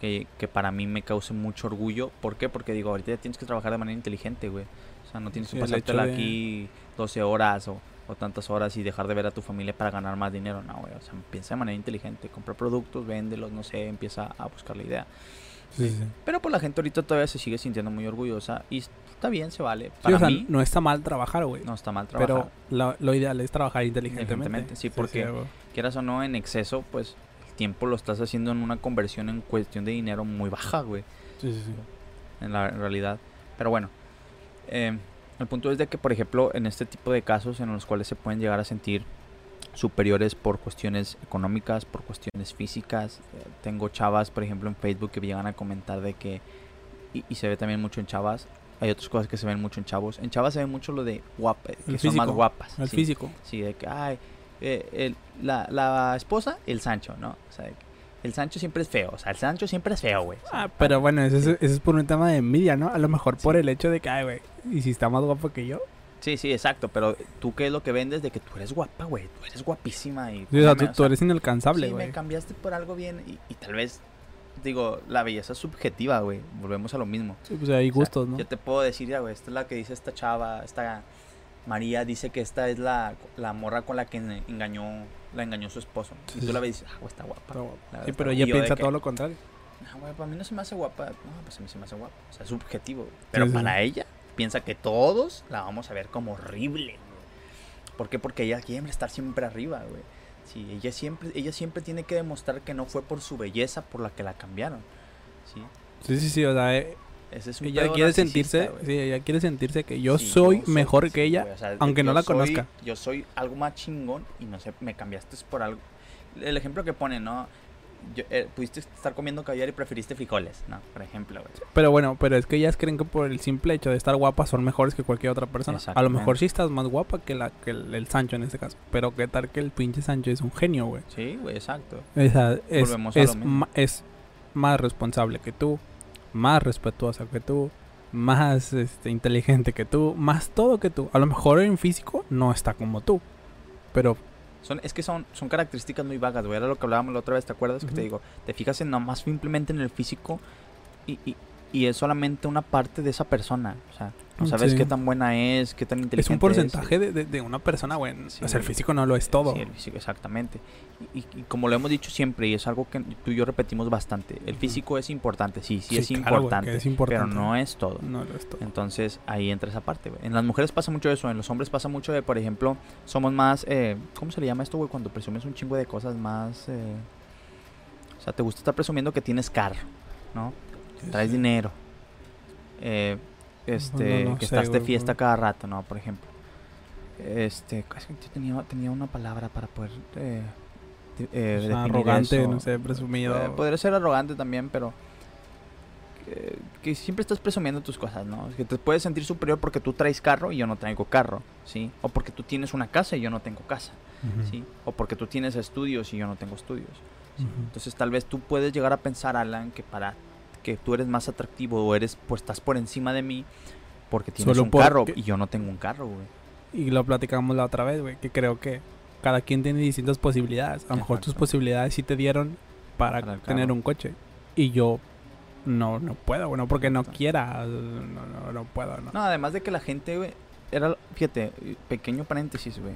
[0.00, 2.10] que, que para mí me cause mucho orgullo.
[2.20, 2.48] ¿Por qué?
[2.48, 4.64] Porque digo, ahorita ya tienes que trabajar de manera inteligente, güey.
[5.06, 6.68] O sea, no tienes Sí, que el pasártela de- aquí
[6.98, 10.14] 12 horas o, o tantas horas y dejar de ver a tu familia para ganar
[10.16, 10.62] más dinero.
[10.62, 10.92] No, güey.
[10.94, 12.28] O sea, piensa de manera inteligente.
[12.28, 15.06] Compra productos, véndelos, no sé, empieza a buscar la idea.
[15.76, 16.04] Sí, sí.
[16.24, 19.62] Pero pues la gente ahorita todavía se sigue sintiendo muy orgullosa y está bien, se
[19.62, 19.86] vale.
[19.86, 21.62] Sí, Para sea, mí no está mal trabajar, güey.
[21.64, 22.26] no está mal trabajar.
[22.36, 24.76] pero lo, lo ideal es trabajar inteligentemente.
[24.76, 25.28] Sí, porque-.
[25.74, 27.16] Quieras o no, en exceso, pues
[27.48, 31.02] el tiempo lo estás haciendo en una conversión en cuestión de dinero muy baja, güey.
[31.40, 31.72] Sí, sí, sí.
[32.40, 33.18] en la en realidad.
[33.58, 33.90] Pero bueno,
[34.68, 34.96] eh,
[35.38, 38.06] el punto es de que, por ejemplo, en este tipo de casos en los cuales
[38.06, 39.02] se pueden llegar a sentir
[39.76, 45.20] superiores por cuestiones económicas, por cuestiones físicas, eh, tengo chavas, por ejemplo, en Facebook que
[45.20, 46.40] llegan a comentar de que,
[47.14, 48.46] y, y se ve también mucho en chavas,
[48.80, 50.18] hay otras cosas que se ven mucho en chavos.
[50.18, 52.78] En chavas se ve mucho lo de guapa, que El son más guapas.
[52.78, 52.96] El sí.
[52.96, 53.30] físico.
[53.44, 54.18] Sí, de que, ay,
[54.60, 57.30] eh, el- la, la esposa, el Sancho, ¿no?
[57.30, 57.70] O sea,
[58.22, 60.38] el Sancho siempre es feo, o sea, el Sancho siempre es feo, güey.
[60.52, 62.88] Ah, pero bueno, eso, es, eso es por un tema de envidia, ¿no?
[62.88, 65.50] A lo mejor por el hecho de que, ay, güey, y si está más guapo
[65.50, 65.80] que yo.
[66.20, 69.04] Sí, sí, exacto, pero tú qué es lo que vendes de que tú eres guapa,
[69.04, 70.46] güey, tú eres guapísima y...
[70.50, 72.06] Sí, o sea, cómame, tú, tú eres inalcanzable, sí, güey.
[72.06, 74.00] me cambiaste por algo bien y, y tal vez,
[74.64, 77.36] digo, la belleza es subjetiva, güey, volvemos a lo mismo.
[77.44, 78.38] Sí, pues hay O sea, gustos, ¿no?
[78.38, 81.02] Yo te puedo decir, ya, güey, esta es la que dice esta chava, esta
[81.66, 84.84] María dice que esta es la, la morra con la que en- engañó,
[85.34, 86.14] la engañó su esposo.
[86.26, 86.52] Sí, y tú sí.
[86.52, 87.54] la ves y dices, ah, güey, está guapa.
[87.92, 89.36] Está Sí, pero ella piensa que, todo lo contrario.
[89.84, 91.06] Ah, güey, para mí no se me hace guapa.
[91.06, 92.14] No, pues a mí se me hace guapa.
[92.30, 93.06] O sea, es subjetivo.
[93.30, 93.54] Pero sí, sí.
[93.56, 96.92] para ella, piensa que todos la vamos a ver como horrible.
[96.92, 97.96] güey.
[97.96, 98.18] ¿Por qué?
[98.18, 100.02] Porque ella quiere estar siempre arriba, güey.
[100.44, 104.00] Sí, ella siempre, ella siempre tiene que demostrar que no fue por su belleza por
[104.00, 104.78] la que la cambiaron.
[105.52, 105.62] Sí.
[106.06, 106.96] Sí, sí, sí, o sea, eh,
[107.32, 111.10] Ese es un ella quiere sentirse, sí, ella quiere sentirse que yo Sí, soy mejor
[111.10, 112.66] que ella, güey, o sea, aunque no la soy- conozca.
[112.84, 115.80] Yo soy algo más chingón y no sé, me cambiaste por algo.
[116.40, 117.48] El ejemplo que pone, ¿no?
[118.14, 120.78] Yo, eh, pudiste estar comiendo caviar y preferiste frijoles, ¿no?
[120.92, 121.52] Por ejemplo, güey.
[121.74, 124.48] Pero bueno, pero es que ellas creen que por el simple hecho de estar guapas
[124.48, 125.78] son mejores que cualquier otra persona.
[125.94, 128.58] A lo mejor sí estás más guapa que, la, que el, el Sancho en este
[128.58, 128.76] caso.
[128.90, 131.02] Pero qué tal que el pinche Sancho es un genio, güey.
[131.08, 132.00] Sí, güey, exacto.
[132.14, 133.56] O sea, es, Volvemos a es, lo mismo.
[133.58, 134.04] ma- es
[134.54, 135.78] más responsable que tú,
[136.32, 137.70] más respetuosa que tú,
[138.12, 141.10] más este, inteligente que tú, más todo que tú.
[141.12, 143.20] A lo mejor en físico no está como tú.
[143.92, 144.16] Pero
[144.66, 146.56] Son, es que son, son características muy vagas, güey.
[146.56, 147.84] Era lo que hablábamos la otra vez, ¿te acuerdas?
[147.84, 150.40] Que te digo, te fijas en nomás simplemente en el físico
[151.06, 151.36] y, y,
[151.72, 153.76] y es solamente una parte de esa persona.
[153.92, 154.76] O sea, no sabes Sí.
[154.78, 157.96] qué tan buena es, qué tan inteligente es un porcentaje de, de- de una persona.
[158.28, 159.54] Sí, o sea, el físico no lo es todo.
[159.54, 160.60] Sí, el físico, exactamente.
[161.14, 163.88] Y, y- como lo hemos dicho siempre, y es algo que tú y yo repetimos
[163.90, 167.24] bastante, el físico es importante, sí, sí, es claro, importante, es importante.
[167.28, 167.98] pero no es todo.
[168.02, 168.60] No lo es todo.
[168.62, 170.24] Entonces ahí entra esa parte, güey.
[170.24, 172.76] En las mujeres pasa mucho eso, en los hombres pasa mucho de, por ejemplo,
[173.06, 174.88] somos más, eh, ¿cómo se le llama esto, güey?
[174.90, 176.68] Cuando presumes un chingo de cosas más...
[176.68, 176.94] eh,
[178.18, 179.76] o sea, te gusta estar presumiendo que tienes carro,
[180.34, 180.52] ¿no?
[181.10, 181.70] Traes dinero.
[182.80, 183.16] eh,
[183.66, 185.16] este, no que sé, estás de güey, fiesta güey.
[185.18, 185.82] cada rato, ¿no?
[185.82, 186.24] Por ejemplo.
[187.18, 190.42] Este, es que yo tenía, tenía una palabra para poder eh,
[191.32, 192.50] eh, O sea, definir arrogante, eso.
[192.50, 193.36] no sé, presumido.
[193.44, 194.92] Eh, podría ser arrogante también, pero
[196.26, 198.48] que, que siempre estás presumiendo tus cosas, ¿no?
[198.56, 201.90] Que te puedes sentir superior porque tú traes carro y yo no traigo carro, ¿sí?
[202.02, 203.92] O porque tú tienes una casa y yo no tengo casa,
[204.22, 204.48] Ujú.
[204.48, 204.64] ¿sí?
[204.84, 206.90] O porque tú tienes estudios y yo no tengo estudios.
[207.38, 207.44] ¿sí?
[207.44, 207.52] Ujú.
[207.64, 210.14] Entonces tal vez tú puedes llegar a pensar, Alan, que para
[210.66, 213.44] que tú eres más atractivo o eres, pues estás por encima de mí
[214.10, 216.26] porque tienes Solo un carro porque- y yo no tengo un carro, güey.
[216.72, 218.80] Y lo platicamos la otra vez, güey, que creo que
[219.22, 220.84] cada quien tiene distintas posibilidades.
[220.86, 222.56] A lo mejor tus posibilidades sí te dieron
[222.96, 224.12] para, tener un coche.
[224.56, 224.98] Y yo
[225.66, 229.12] no no puedo, bueno, porque no quiera, no, no, no puedo, ¿no?
[229.12, 230.32] No, además de que la gente, güey,
[230.72, 231.52] era, fíjate,
[231.88, 232.94] pequeño paréntesis, güey.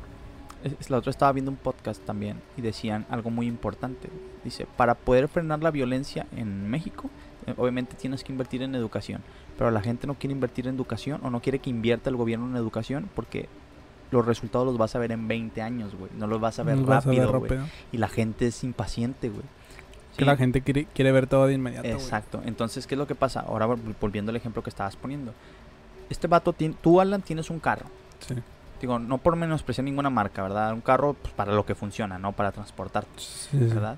[0.89, 4.09] La otra estaba viendo un podcast también y decían algo muy importante.
[4.43, 7.09] Dice, para poder frenar la violencia en México,
[7.57, 9.23] obviamente tienes que invertir en educación.
[9.59, 12.49] Pero la gente no quiere invertir en educación o no quiere que invierta el gobierno
[12.49, 13.49] en educación porque
[14.11, 16.11] los resultados los vas a ver en 20 años, güey.
[16.19, 17.49] No los vas a ver rápido, güey.
[17.93, 19.45] Y la gente es impaciente, güey.
[20.17, 21.87] Que la gente quiere, quiere ver todo de inmediato.
[21.89, 22.43] Exacto.
[22.45, 23.41] Entonces, ¿qué es lo que pasa?
[23.41, 25.33] Ahora vol- volviendo al ejemplo que estabas poniendo.
[26.11, 27.87] Este vato, tien- tú, Alan, tienes un carro.
[28.19, 28.35] Sí.
[28.81, 30.73] Digo, no por menospreciar ninguna marca, ¿verdad?
[30.75, 32.33] Un carro pues, para lo que funciona, ¿no?
[32.33, 33.59] Para transportar, Sí, sí.
[33.59, 33.97] ¿verdad?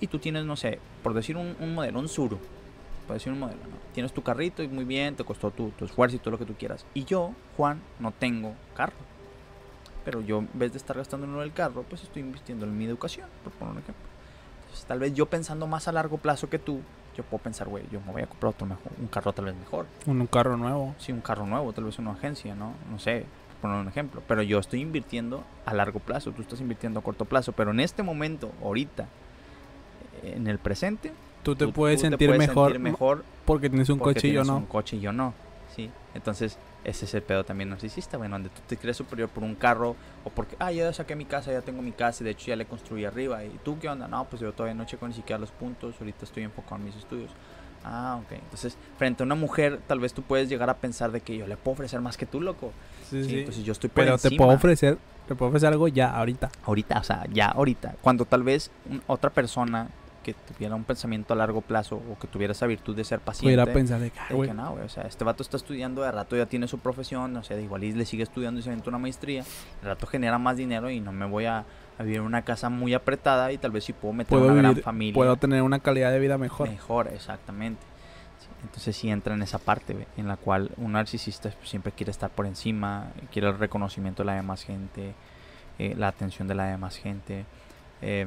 [0.00, 2.38] Y tú tienes, no sé, por decir un, un modelo, un Suru.
[3.06, 3.76] Por decir un modelo, ¿no?
[3.92, 6.46] Tienes tu carrito y muy bien, te costó tu, tu esfuerzo y todo lo que
[6.46, 6.86] tú quieras.
[6.94, 8.94] Y yo, Juan, no tengo carro.
[10.04, 12.86] Pero yo, en vez de estar gastando en el carro, pues estoy invirtiendo en mi
[12.86, 14.04] educación, por poner un ejemplo.
[14.62, 16.80] Entonces, tal vez yo pensando más a largo plazo que tú,
[17.16, 19.56] yo puedo pensar, güey, yo me voy a comprar otro mejor, un carro tal vez
[19.56, 19.86] mejor.
[20.06, 20.94] Un, un carro nuevo.
[20.98, 22.74] Sí, un carro nuevo, tal vez una agencia, ¿no?
[22.90, 23.26] No sé,
[23.60, 24.22] por poner un ejemplo.
[24.26, 27.52] Pero yo estoy invirtiendo a largo plazo, tú estás invirtiendo a corto plazo.
[27.52, 29.06] Pero en este momento, ahorita,
[30.22, 33.70] en el presente, Tú te tú- puedes tú te sentir puedes mejor, sentir mejor porque
[33.70, 34.56] tienes un porque coche y yo no.
[34.58, 35.32] un coche y yo no.
[35.74, 39.44] Sí, entonces ese es el pedo también narcisista, bueno, donde tú te crees superior por
[39.44, 42.30] un carro o porque, ah, ya saqué mi casa, ya tengo mi casa y de
[42.32, 43.44] hecho ya le construí arriba.
[43.44, 44.08] ¿Y tú qué onda?
[44.08, 46.96] No, pues yo todavía no checo ni siquiera los puntos, ahorita estoy enfocado en mis
[46.96, 47.30] estudios.
[47.84, 48.32] Ah, ok.
[48.32, 51.46] Entonces, frente a una mujer, tal vez tú puedes llegar a pensar de que yo
[51.46, 52.72] le puedo ofrecer más que tú, loco.
[53.08, 53.38] Sí, Sí, sí.
[53.38, 56.50] entonces yo estoy por Pero te puedo ofrecer, te puedo ofrecer algo ya, ahorita.
[56.66, 57.94] Ahorita, o sea, ya ahorita.
[58.02, 59.88] Cuando tal vez un- otra persona
[60.22, 63.46] que tuviera un pensamiento a largo plazo o que tuviera esa virtud de ser paciente.
[63.54, 66.36] Pudiera pensar de que, de no, güey, o sea, este vato está estudiando, de rato
[66.36, 68.90] ya tiene su profesión, o sea, de igual y le sigue estudiando y se aventó
[68.90, 69.42] una maestría,
[69.82, 71.64] de rato genera más dinero y no me voy a,
[71.98, 74.62] a vivir en una casa muy apretada y tal vez si puedo meter puedo una
[74.62, 75.14] gran familia.
[75.14, 76.68] puedo tener una calidad de vida mejor.
[76.68, 77.82] Mejor, exactamente.
[78.38, 81.92] Sí, entonces sí entra en esa parte, güey, en la cual un narcisista pues, siempre
[81.92, 85.14] quiere estar por encima, quiere el reconocimiento de la demás gente,
[85.78, 87.44] eh, la atención de la demás gente.
[88.02, 88.26] eh,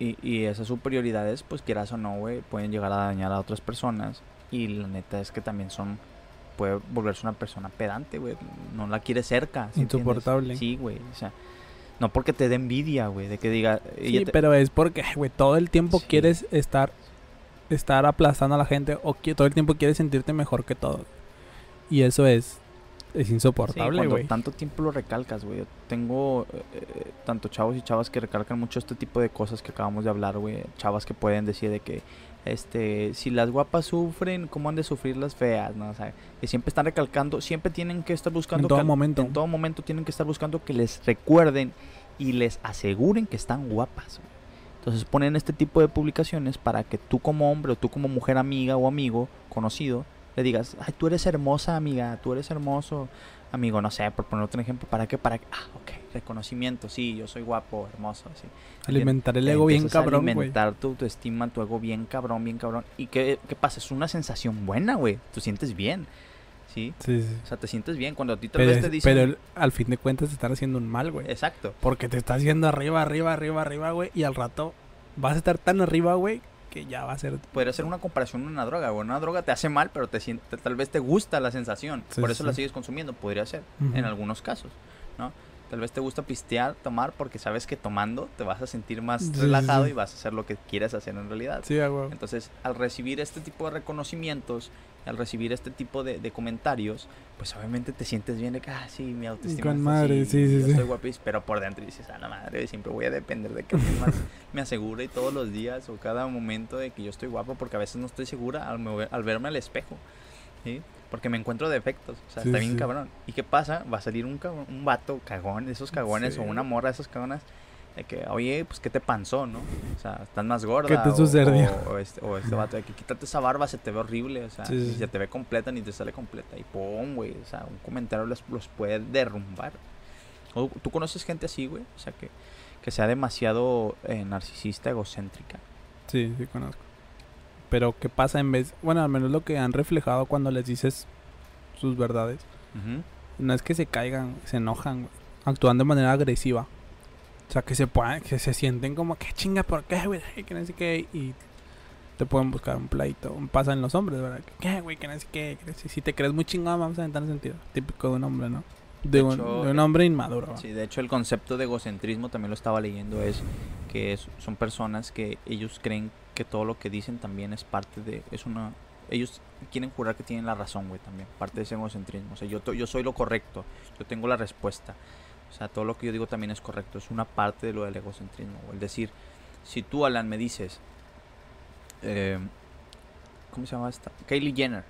[0.00, 3.60] y, y esas superioridades, pues quieras o no, güey, pueden llegar a dañar a otras
[3.60, 4.20] personas.
[4.50, 5.98] Y la neta es que también son,
[6.56, 8.36] puede volverse una persona pedante, güey.
[8.76, 9.70] No la quiere cerca.
[9.76, 10.56] Insoportable.
[10.56, 10.98] Sí, güey.
[11.12, 11.32] O sea,
[12.00, 13.80] no porque te dé envidia, güey, de que diga...
[14.00, 16.06] Sí, te- pero es porque, güey, todo el tiempo Sí.
[16.08, 16.92] quieres estar
[17.70, 21.06] estar aplastando a la gente o que todo el tiempo quieres sentirte mejor que todos.
[21.88, 22.58] Y eso es
[23.14, 24.26] es Sí, insoportable, cuando güey.
[24.26, 25.58] tanto tiempo lo recalcas, güey.
[25.58, 29.62] Yo Tengo eh, eh, tanto chavos y chavas que recalcan mucho este tipo de cosas
[29.62, 30.62] que acabamos de hablar, güey.
[30.78, 32.02] Chavas que pueden decir de que,
[32.44, 35.76] este, si las guapas sufren, ¿cómo han de sufrir las feas?
[35.76, 35.90] ¿no?
[35.90, 38.64] O sea, que siempre están recalcando, siempre tienen que estar buscando...
[38.64, 39.22] en todo momento.
[39.22, 41.72] En todo momento tienen que estar buscando que les recuerden
[42.18, 44.18] y les aseguren que están guapas.
[44.18, 44.32] güey.
[44.80, 48.36] Entonces ponen este tipo de publicaciones para que tú como hombre o tú como mujer
[48.36, 50.04] amiga o amigo conocido
[50.36, 53.08] le digas, ay, tú eres hermosa amiga, tú eres hermoso
[53.52, 55.18] amigo, no sé, por poner otro ejemplo, ¿para qué?
[55.18, 58.48] Para que, ah, ok, reconocimiento, sí, yo soy guapo, hermoso, sí.
[58.86, 62.84] Alimentar el ego bien cabrón, alimentar tu autoestima, tu ego bien cabrón, bien cabrón.
[62.96, 63.78] ¿Y qué, qué pasa?
[63.78, 65.18] Es una sensación buena, güey.
[65.34, 66.06] Tú sientes bien,
[66.72, 66.94] ¿sí?
[67.00, 67.36] Sí, sí.
[67.44, 69.14] O sea, te sientes bien cuando a ti tal Pero, vez es- te dicen...
[69.14, 71.30] pero al fin de cuentas te están haciendo un mal, güey.
[71.30, 71.74] Exacto.
[71.80, 74.10] Porque te estás yendo arriba, arriba, arriba, arriba, güey.
[74.14, 74.72] Y al rato
[75.16, 76.40] vas a estar tan arriba, güey,
[76.72, 77.38] que ya va a ser.
[77.52, 79.04] Podría ser una comparación con una droga, güey.
[79.06, 82.02] Una droga te hace mal, pero te siente, tal vez te gusta la sensación.
[82.08, 82.46] Sí, Por eso sí.
[82.48, 83.62] la sigues consumiendo, podría ser,
[83.94, 84.72] en algunos casos,
[85.18, 85.32] ¿no?
[85.70, 89.22] Tal vez te gusta pistear, tomar, porque sabes que tomando te vas a sentir más
[89.22, 91.60] Sí, relajado y vas a hacer lo que quieres hacer en realidad.
[91.64, 92.10] Sí, güey.
[92.12, 94.70] Entonces, al recibir este tipo de reconocimientos,
[95.06, 98.86] al recibir este tipo de, de comentarios, pues obviamente te sientes bien de que, ah,
[98.88, 100.74] sí, mi autoestima Con madre, así, sí, sí, yo sí.
[100.74, 104.00] soy pero por dentro dices, a la madre, siempre voy a depender de que alguien
[104.00, 104.14] más
[104.52, 107.80] me asegure todos los días o cada momento de que yo estoy guapo, porque a
[107.80, 109.96] veces no estoy segura al, mover- al verme al espejo,
[110.64, 110.80] ¿sí?
[111.10, 112.78] Porque me encuentro defectos, o sea, Sí, está bien sí.
[112.78, 113.08] cabrón.
[113.26, 113.84] ¿Y qué pasa?
[113.92, 117.08] Va a salir un, cabrón- un vato cagón, esos cagones, o una morra de esos
[117.08, 117.42] cagones,
[117.96, 119.58] de que, oye, pues, ¿qué te pasó, no?
[119.58, 120.88] O sea, estás más gorda.
[120.88, 121.70] ¿Qué te sucedió?
[121.86, 124.44] O, o este, o este vato de que quítate esa barba, se te ve horrible,
[124.44, 126.56] o sea, Sí, se te ve completa ni te sale completa.
[126.56, 129.72] Y pum, güey, o sea, un comentario los, los puede derrumbar.
[130.54, 131.82] O, ¿Tú conoces gente así, güey?
[131.96, 132.30] O sea, que,
[132.82, 135.58] que sea demasiado eh, narcisista, egocéntrica.
[136.06, 136.80] Sí, sí, conozco.
[137.70, 138.74] Pero, ¿qué pasa en vez.
[138.82, 141.06] Bueno, al menos lo que han reflejado cuando les dices
[141.80, 142.40] sus verdades.
[143.38, 145.12] No es que se caigan, se enojan, güey.
[145.44, 146.66] Actúan de manera agresiva.
[147.52, 150.22] O sea, que se puedan, que se sienten como, que chinga, ¿por qué, güey?
[150.46, 151.06] Que no sé qué.
[151.12, 151.34] Y
[152.16, 153.36] te pueden buscar un pleito.
[153.52, 154.40] Pasa en los hombres, ¿verdad?
[154.40, 154.96] Que, ¿Qué, güey?
[154.96, 155.58] Que no sé qué.
[155.76, 157.54] Si te crees muy chingón, vamos a entrar en sentido.
[157.74, 158.64] Típico de un hombre, ¿no?
[159.02, 160.56] De, De un, hecho, de un hombre inmaduro.
[160.56, 163.42] Sí, de hecho el concepto de egocentrismo también lo estaba leyendo, es
[163.90, 168.00] que es- son personas que ellos creen que todo lo que dicen también es parte
[168.00, 168.70] de, es una,
[169.10, 172.48] ellos quieren jurar que tienen la razón, güey, también, parte de ese egocentrismo, o sea,
[172.48, 173.64] yo, yo soy lo correcto,
[173.98, 174.94] yo tengo la respuesta,
[175.52, 177.84] o sea, todo lo que yo digo también es correcto, es una parte de lo
[177.84, 179.10] del egocentrismo, es decir,
[179.64, 180.80] si tú, Alan, me dices,
[182.02, 182.38] eh,
[183.50, 184.10] ¿cómo se llama esta?
[184.26, 184.84] Kylie Jenner,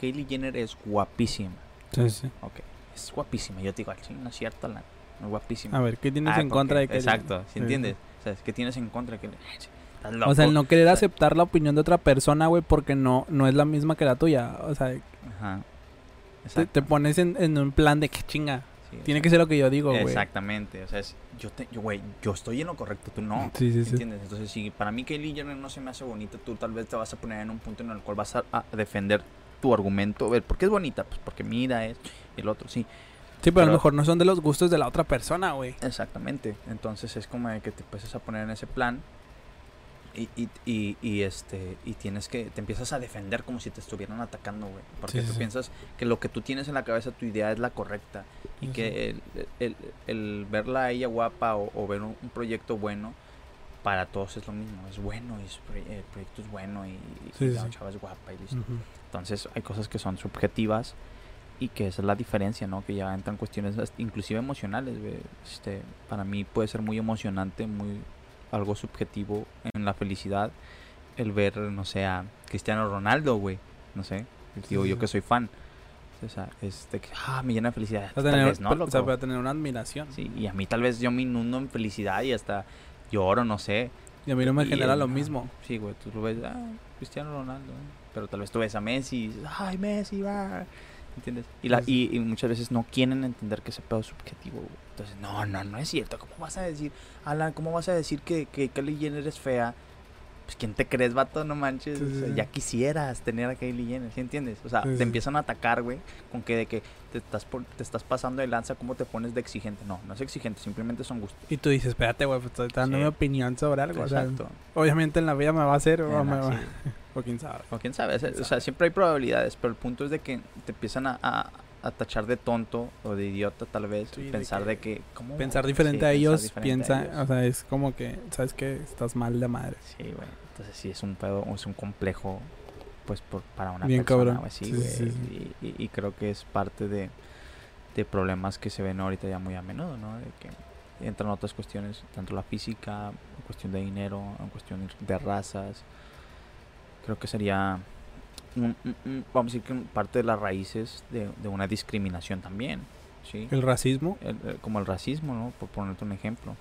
[0.00, 1.54] Kylie Jenner es guapísima,
[1.92, 2.30] Sí, sí.
[2.40, 2.52] ok,
[2.94, 4.82] es guapísima, yo te digo, "Ay, sí, no es cierto, Alan,
[5.20, 5.78] no es guapísima.
[5.78, 6.96] A ver, ¿qué tienes Ah, en contra de que...
[6.96, 7.96] Exacto, ¿sí Sí, entiendes?
[8.20, 9.18] O sea, ¿qué tienes en contra?
[9.18, 12.46] Que, estás O sea, el no querer O sea, aceptar la opinión de otra persona,
[12.46, 14.58] güey, porque no, no es la misma que la tuya.
[14.62, 14.94] O sea,
[15.38, 15.60] Ajá.
[16.54, 18.62] te, te pones en, en un plan de que chinga.
[18.92, 20.02] Sí, Tiene que ser lo que yo digo, güey.
[20.04, 20.84] Exactamente.
[20.84, 23.50] O sea, es- yo, te, yo, güey, yo estoy en lo correcto, tú no.
[23.54, 23.90] Sí, sí, sí.
[23.92, 24.20] ¿Entiendes?
[24.22, 26.96] Entonces, si para mí Kylie Jenner no se me hace bonita, tú tal vez te
[26.96, 29.22] vas a poner en un punto en el cual vas a, a defender
[29.60, 30.26] tu argumento.
[30.26, 31.04] A ver, ¿por qué es bonita?
[31.04, 31.96] Pues porque mira, es
[32.36, 32.84] el otro, sí.
[33.42, 35.74] Sí, pero, a lo mejor no son de los gustos de la otra persona, güey.
[35.80, 36.54] Exactamente.
[36.68, 39.00] Entonces es como de que te empiezas a poner en ese plan
[40.14, 43.80] y, y, y, y, este y tienes que te empiezas a defender como si te
[43.80, 44.82] estuvieran atacando, güey.
[45.00, 45.38] Porque Sí, sí, tú sí.
[45.38, 48.24] piensas que lo que tú tienes en la cabeza, tu idea es la correcta
[48.60, 48.74] y Ujú.
[48.74, 49.22] que el,
[49.60, 53.14] el- el verla a ella guapa o, o ver un, un proyecto bueno
[53.82, 56.98] para todos es lo mismo, es bueno, y es el proyecto es bueno y,
[57.36, 57.70] Sí, la sí.
[57.70, 58.56] chava es guapa y listo.
[58.58, 58.78] Ujú.
[59.06, 60.94] Entonces hay cosas que son subjetivas
[61.58, 62.84] y que esa es la diferencia, ¿no?
[62.84, 65.00] Que ya entran cuestiones inclusive emocionales.
[65.00, 65.14] güey.
[65.44, 68.00] Este, para mí puede ser muy emocionante, muy
[68.52, 70.52] algo subjetivo en la felicidad
[71.16, 73.58] el ver, no sé, a Cristiano Ronaldo, güey.
[73.94, 74.24] No sé,
[74.68, 75.48] digo sí, yo que soy fan.
[76.24, 78.02] O sea, este, que, ah, me llena de felicidad.
[78.02, 79.06] Sea, Tal tener, vez no, o sea, loco.
[79.06, 80.06] para tener una admiración.
[80.12, 82.64] Sí, y a mí tal vez yo me inundo en felicidad y hasta
[83.10, 83.90] lloro, no sé.
[84.24, 85.50] Y a mí no me Y genera él, lo ah, mismo.
[85.66, 86.54] Sí, güey, tú lo ves, ah,
[86.98, 87.72] Cristiano Ronaldo.
[88.14, 90.64] Pero tal vez tú ves a Messi ay, Messi, va.
[91.16, 91.44] ¿Entiendes?
[91.62, 94.68] Y, la, y, y muchas veces no quieren entender que ese pedo es subjetivo, güey.
[94.90, 96.18] Entonces, no, no, no es cierto.
[96.18, 96.92] ¿Cómo vas a decir,
[97.24, 99.74] Alan, cómo vas a decir que, que Kylie Jenner es fea?
[100.52, 101.44] Pues, ¿quién te crees, vato?
[101.44, 101.98] No manches.
[101.98, 102.34] Sí, O sea, sí.
[102.34, 104.58] ya quisieras tener a Kylie Jenner, ¿sí entiendes?
[104.64, 105.98] O sea, Sí, te empiezan a atacar, güey,
[106.30, 109.32] con que de que te estás, por- te estás pasando de lanza, ¿cómo te pones
[109.34, 109.82] de exigente?
[109.86, 111.38] No, no es exigente, simplemente son gustos.
[111.48, 114.02] Y tú dices, espérate, güey, pues estoy dando mi opinión sobre algo.
[114.02, 114.48] O sea, Exacto.
[114.74, 116.60] obviamente en la vida me va a hacer o, Eh, me va-
[117.14, 117.60] o quién sabe.
[117.70, 120.72] O quién sabe, o sea, siempre hay probabilidades, pero el punto es de que te
[120.72, 121.50] empiezan a, a,
[121.82, 125.02] a tachar de tonto o de idiota tal vez, Sí, de pensar que- de que,
[125.14, 125.36] ¿cómo?
[125.36, 127.16] Pensar Sí, diferente a ellos, diferente a piensa, ellos.
[127.16, 128.76] o sea, es como que, ¿sabes qué?
[128.76, 129.76] Estás mal de madre.
[129.96, 132.40] Sí, güey, entonces sí es un pedo, es un complejo,
[133.06, 134.50] pues, por, para una Bien persona, cabrón.
[134.50, 134.64] sí.
[135.62, 137.10] Y, y- y creo que es parte de,
[137.96, 140.16] de problemas que se ven ahorita ya muy a menudo, ¿no?
[140.18, 145.18] De que entran otras cuestiones, tanto la física, en cuestión de dinero, en cuestión de
[145.18, 145.82] razas,
[147.04, 147.78] creo que sería
[148.54, 152.40] un- un- un- vamos a decir que parte de las raíces de, de una discriminación
[152.40, 152.80] también,
[153.30, 153.48] ¿sí?
[153.50, 154.16] El racismo.
[154.20, 155.52] El- el- como el racismo, ¿no?
[155.58, 156.54] Por ponerte un ejemplo.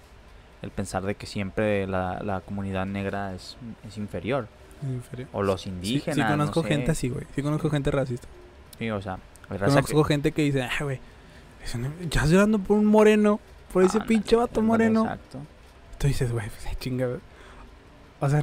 [0.61, 4.47] El pensar de que siempre la, la comunidad negra es, es inferior.
[4.83, 5.29] Inferior.
[5.33, 6.15] O los indígenas.
[6.15, 7.25] sí conozco no gente así, güey.
[7.35, 8.27] Sí conozco gente racista.
[8.79, 10.99] Sí, o sea, Conozco gente que dice, ah, güey,
[12.09, 13.39] ya estoy dando por un moreno,
[13.73, 15.01] por ese Ándale, pinche vato moreno.
[15.03, 15.39] Exacto.
[15.97, 17.07] Tú dices, güey, pues chinga.
[18.19, 18.41] O sea,